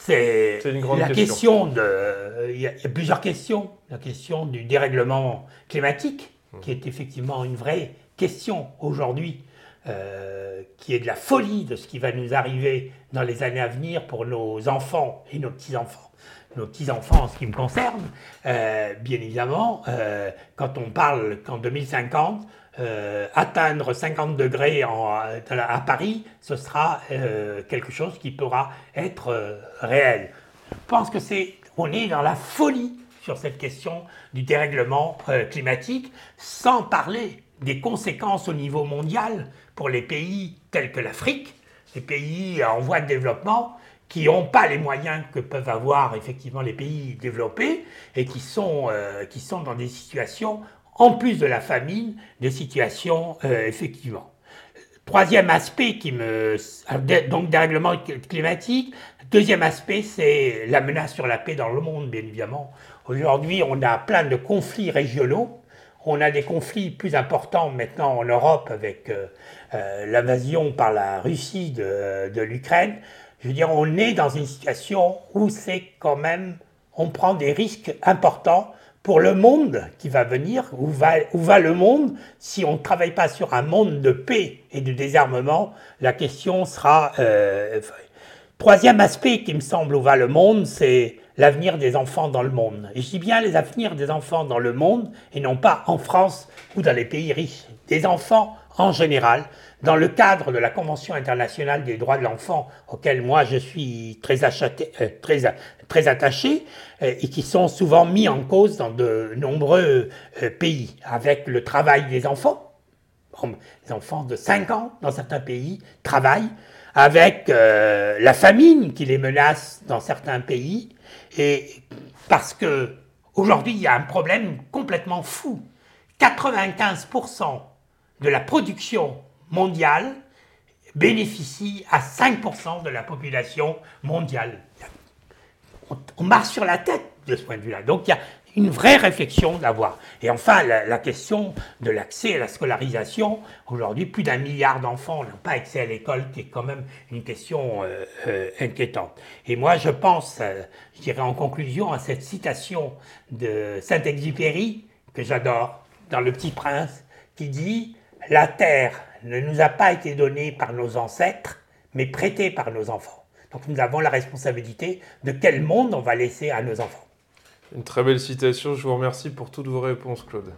C'est 0.00 0.60
la 0.98 1.10
question. 1.10 1.66
de. 1.66 2.50
Il 2.52 2.60
y, 2.60 2.66
a, 2.66 2.88
plusieurs 2.92 3.20
questions. 3.20 3.70
La 3.90 3.98
question 3.98 4.46
du 4.46 4.64
dérèglement 4.64 5.46
climatique, 5.68 6.32
mmh. 6.52 6.60
qui 6.60 6.70
est 6.70 6.86
effectivement 6.86 7.44
une 7.44 7.54
vraie 7.54 7.92
question 8.16 8.68
aujourd'hui, 8.80 9.44
euh, 9.86 10.62
qui 10.78 10.94
est 10.94 11.00
de 11.00 11.06
la 11.06 11.14
folie 11.14 11.64
de 11.64 11.76
ce 11.76 11.86
qui 11.86 11.98
va 11.98 12.12
nous 12.12 12.34
arriver 12.34 12.92
dans 13.12 13.22
les 13.22 13.42
années 13.42 13.60
à 13.60 13.68
venir 13.68 14.06
pour 14.06 14.24
nos 14.24 14.68
enfants 14.68 15.24
et 15.32 15.38
nos 15.38 15.50
petits-enfants. 15.50 16.10
Nos 16.56 16.66
petits-enfants 16.66 17.24
en 17.24 17.28
ce 17.28 17.38
qui 17.38 17.46
me 17.46 17.52
concerne, 17.52 18.02
euh, 18.44 18.94
bien 18.94 19.18
évidemment, 19.18 19.82
euh, 19.88 20.30
quand 20.56 20.78
on 20.78 20.90
parle 20.90 21.42
qu'en 21.42 21.58
2050, 21.58 22.46
euh, 22.78 23.26
atteindre 23.34 23.92
50 23.92 24.36
degrés 24.36 24.82
à 24.84 25.82
Paris, 25.84 26.24
ce 26.40 26.54
sera 26.54 27.00
euh, 27.10 27.62
quelque 27.68 27.90
chose 27.90 28.16
qui 28.20 28.30
pourra 28.30 28.70
être 28.94 29.28
euh, 29.28 29.58
réel. 29.80 30.30
Je 30.70 30.76
pense 30.86 31.10
que 31.10 31.18
c'est, 31.18 31.56
on 31.76 31.90
est 31.90 32.06
dans 32.06 32.22
la 32.22 32.36
folie 32.36 32.96
sur 33.22 33.38
cette 33.38 33.58
question 33.58 34.04
du 34.34 34.44
dérèglement 34.44 35.18
climatique, 35.50 36.12
sans 36.38 36.84
parler 36.84 37.42
des 37.60 37.80
conséquences 37.80 38.48
au 38.48 38.54
niveau 38.54 38.84
mondial 38.84 39.48
pour 39.74 39.88
les 39.88 40.00
pays 40.00 40.56
tels 40.70 40.92
que 40.92 41.00
l'Afrique, 41.00 41.54
les 41.96 42.00
pays 42.00 42.64
en 42.64 42.78
voie 42.78 43.00
de 43.00 43.06
développement, 43.06 43.76
qui 44.08 44.24
n'ont 44.24 44.46
pas 44.46 44.68
les 44.68 44.78
moyens 44.78 45.24
que 45.32 45.40
peuvent 45.40 45.68
avoir 45.68 46.14
effectivement 46.14 46.62
les 46.62 46.72
pays 46.72 47.14
développés 47.20 47.84
et 48.16 48.24
qui 48.24 48.40
sont, 48.40 48.88
qui 49.28 49.38
sont 49.38 49.60
dans 49.60 49.74
des 49.74 49.88
situations 49.88 50.62
en 51.00 51.12
plus 51.12 51.38
de 51.38 51.46
la 51.46 51.60
famine, 51.60 52.14
de 52.40 52.50
situations 52.50 53.38
euh, 53.44 53.66
effectivement. 53.66 54.30
Troisième 55.06 55.50
aspect 55.50 55.98
qui 55.98 56.12
me... 56.12 56.56
Donc 57.28 57.48
dérèglement 57.48 57.94
climatique. 58.28 58.94
Deuxième 59.30 59.62
aspect, 59.62 60.02
c'est 60.02 60.66
la 60.68 60.80
menace 60.82 61.14
sur 61.14 61.26
la 61.26 61.38
paix 61.38 61.54
dans 61.54 61.70
le 61.70 61.80
monde, 61.80 62.10
bien 62.10 62.20
évidemment. 62.20 62.70
Aujourd'hui, 63.06 63.62
on 63.66 63.80
a 63.82 63.96
plein 63.96 64.24
de 64.24 64.36
conflits 64.36 64.90
régionaux. 64.90 65.62
On 66.04 66.20
a 66.20 66.30
des 66.30 66.42
conflits 66.42 66.90
plus 66.90 67.14
importants 67.14 67.70
maintenant 67.70 68.18
en 68.18 68.24
Europe 68.24 68.70
avec 68.70 69.08
euh, 69.08 69.26
euh, 69.74 70.04
l'invasion 70.06 70.72
par 70.72 70.92
la 70.92 71.20
Russie 71.20 71.70
de, 71.70 72.28
de 72.28 72.42
l'Ukraine. 72.42 72.96
Je 73.40 73.48
veux 73.48 73.54
dire, 73.54 73.70
on 73.70 73.96
est 73.96 74.12
dans 74.12 74.28
une 74.28 74.46
situation 74.46 75.16
où 75.32 75.48
c'est 75.48 75.84
quand 75.98 76.16
même, 76.16 76.58
on 76.94 77.08
prend 77.08 77.32
des 77.32 77.52
risques 77.52 77.94
importants 78.02 78.74
pour 79.02 79.20
le 79.20 79.34
monde 79.34 79.82
qui 79.98 80.08
va 80.08 80.24
venir, 80.24 80.64
où 80.76 80.86
va, 80.86 81.14
où 81.32 81.38
va 81.38 81.58
le 81.58 81.74
monde 81.74 82.14
si 82.38 82.64
on 82.64 82.74
ne 82.74 82.78
travaille 82.78 83.14
pas 83.14 83.28
sur 83.28 83.54
un 83.54 83.62
monde 83.62 84.00
de 84.00 84.12
paix 84.12 84.60
et 84.72 84.80
de 84.80 84.92
désarmement 84.92 85.72
La 86.00 86.12
question 86.12 86.64
sera... 86.64 87.12
Euh, 87.18 87.80
troisième 88.58 89.00
aspect 89.00 89.42
qui 89.42 89.54
me 89.54 89.60
semble 89.60 89.96
où 89.96 90.02
va 90.02 90.16
le 90.16 90.28
monde, 90.28 90.66
c'est 90.66 91.16
l'avenir 91.38 91.78
des 91.78 91.96
enfants 91.96 92.28
dans 92.28 92.42
le 92.42 92.50
monde. 92.50 92.90
Et 92.94 93.00
je 93.00 93.08
dis 93.08 93.18
bien 93.18 93.40
les 93.40 93.56
avenirs 93.56 93.94
des 93.94 94.10
enfants 94.10 94.44
dans 94.44 94.58
le 94.58 94.74
monde 94.74 95.10
et 95.32 95.40
non 95.40 95.56
pas 95.56 95.82
en 95.86 95.96
France 95.96 96.48
ou 96.76 96.82
dans 96.82 96.94
les 96.94 97.06
pays 97.06 97.32
riches. 97.32 97.64
Des 97.88 98.04
enfants 98.04 98.56
en 98.76 98.92
général, 98.92 99.44
dans 99.82 99.96
le 99.96 100.08
cadre 100.08 100.52
de 100.52 100.58
la 100.58 100.70
Convention 100.70 101.14
internationale 101.14 101.84
des 101.84 101.96
droits 101.96 102.18
de 102.18 102.24
l'enfant, 102.24 102.68
auquel 102.88 103.22
moi 103.22 103.44
je 103.44 103.56
suis 103.56 104.18
très, 104.22 104.44
achaté, 104.44 104.92
euh, 105.00 105.08
très, 105.22 105.54
très 105.88 106.08
attaché, 106.08 106.66
euh, 107.02 107.14
et 107.20 107.28
qui 107.28 107.42
sont 107.42 107.68
souvent 107.68 108.04
mis 108.04 108.28
en 108.28 108.42
cause 108.44 108.76
dans 108.76 108.90
de 108.90 109.32
nombreux 109.36 110.10
euh, 110.42 110.50
pays, 110.50 110.96
avec 111.04 111.46
le 111.46 111.64
travail 111.64 112.06
des 112.08 112.26
enfants. 112.26 112.66
Les 113.86 113.92
enfants 113.92 114.24
de 114.24 114.36
5 114.36 114.70
ans 114.70 114.92
dans 115.00 115.10
certains 115.10 115.40
pays 115.40 115.78
travaillent, 116.02 116.50
avec 116.94 117.48
la 117.48 118.34
famine 118.34 118.92
qui 118.92 119.06
les 119.06 119.16
menace 119.16 119.82
dans 119.86 120.00
certains 120.00 120.40
pays, 120.40 120.90
et 121.38 121.70
parce 122.28 122.52
que 122.52 122.96
aujourd'hui 123.36 123.72
il 123.72 123.78
y 123.78 123.86
a 123.86 123.94
un 123.94 124.02
problème 124.02 124.58
complètement 124.70 125.22
fou. 125.22 125.62
95% 126.18 127.62
de 128.20 128.28
la 128.28 128.40
production 128.40 129.16
mondiale 129.50 130.14
bénéficie 130.94 131.84
à 131.90 132.00
5% 132.00 132.82
de 132.82 132.90
la 132.90 133.02
population 133.02 133.76
mondiale. 134.02 134.60
On, 136.16 136.24
marche 136.24 136.48
sur 136.48 136.64
la 136.64 136.78
tête 136.78 137.02
de 137.26 137.34
ce 137.34 137.42
point 137.42 137.56
de 137.56 137.62
vue-là. 137.62 137.82
Donc 137.82 138.06
il 138.06 138.10
y 138.10 138.12
a 138.12 138.18
une 138.56 138.70
vraie 138.70 138.96
réflexion 138.96 139.58
d'avoir. 139.58 139.98
Et 140.22 140.30
enfin, 140.30 140.62
la, 140.62 140.98
question 140.98 141.54
de 141.80 141.90
l'accès 141.90 142.34
à 142.34 142.38
la 142.38 142.48
scolarisation. 142.48 143.40
Aujourd'hui, 143.68 144.06
plus 144.06 144.22
d'un 144.22 144.38
milliard 144.38 144.80
d'enfants 144.80 145.24
n'ont 145.24 145.30
pas 145.42 145.52
accès 145.52 145.80
à 145.80 145.86
l'école, 145.86 146.30
qui 146.32 146.40
est 146.40 146.44
quand 146.44 146.62
même 146.62 146.84
une 147.10 147.22
question 147.22 147.82
euh, 147.82 148.04
euh, 148.26 148.50
inquiétante. 148.60 149.20
Et 149.46 149.56
moi, 149.56 149.76
je 149.76 149.90
pense, 149.90 150.38
euh, 150.40 150.62
je 150.96 151.02
dirais 151.02 151.20
en 151.20 151.34
conclusion, 151.34 151.92
à 151.92 151.98
cette 151.98 152.22
citation 152.22 152.92
de 153.30 153.78
Saint-Exupéry, 153.82 154.84
que 155.14 155.22
j'adore, 155.22 155.84
dans 156.10 156.20
Le 156.20 156.32
Petit 156.32 156.50
Prince, 156.50 157.04
qui 157.36 157.48
dit 157.48 157.96
La 158.28 158.48
terre 158.48 159.00
ne 159.24 159.40
nous 159.40 159.60
a 159.60 159.68
pas 159.68 159.92
été 159.92 160.14
donnée 160.14 160.52
par 160.52 160.72
nos 160.72 160.96
ancêtres, 160.96 161.58
mais 161.94 162.06
prêtée 162.06 162.50
par 162.50 162.70
nos 162.70 162.90
enfants. 162.90 163.24
Donc 163.52 163.66
nous 163.68 163.80
avons 163.80 164.00
la 164.00 164.10
responsabilité 164.10 165.00
de 165.24 165.32
quel 165.32 165.62
monde 165.62 165.94
on 165.94 166.00
va 166.00 166.14
laisser 166.14 166.50
à 166.50 166.62
nos 166.62 166.80
enfants. 166.80 167.06
Une 167.74 167.84
très 167.84 168.02
belle 168.02 168.20
citation, 168.20 168.74
je 168.74 168.82
vous 168.82 168.94
remercie 168.94 169.30
pour 169.30 169.50
toutes 169.50 169.68
vos 169.68 169.80
réponses, 169.80 170.22
Claude. 170.22 170.52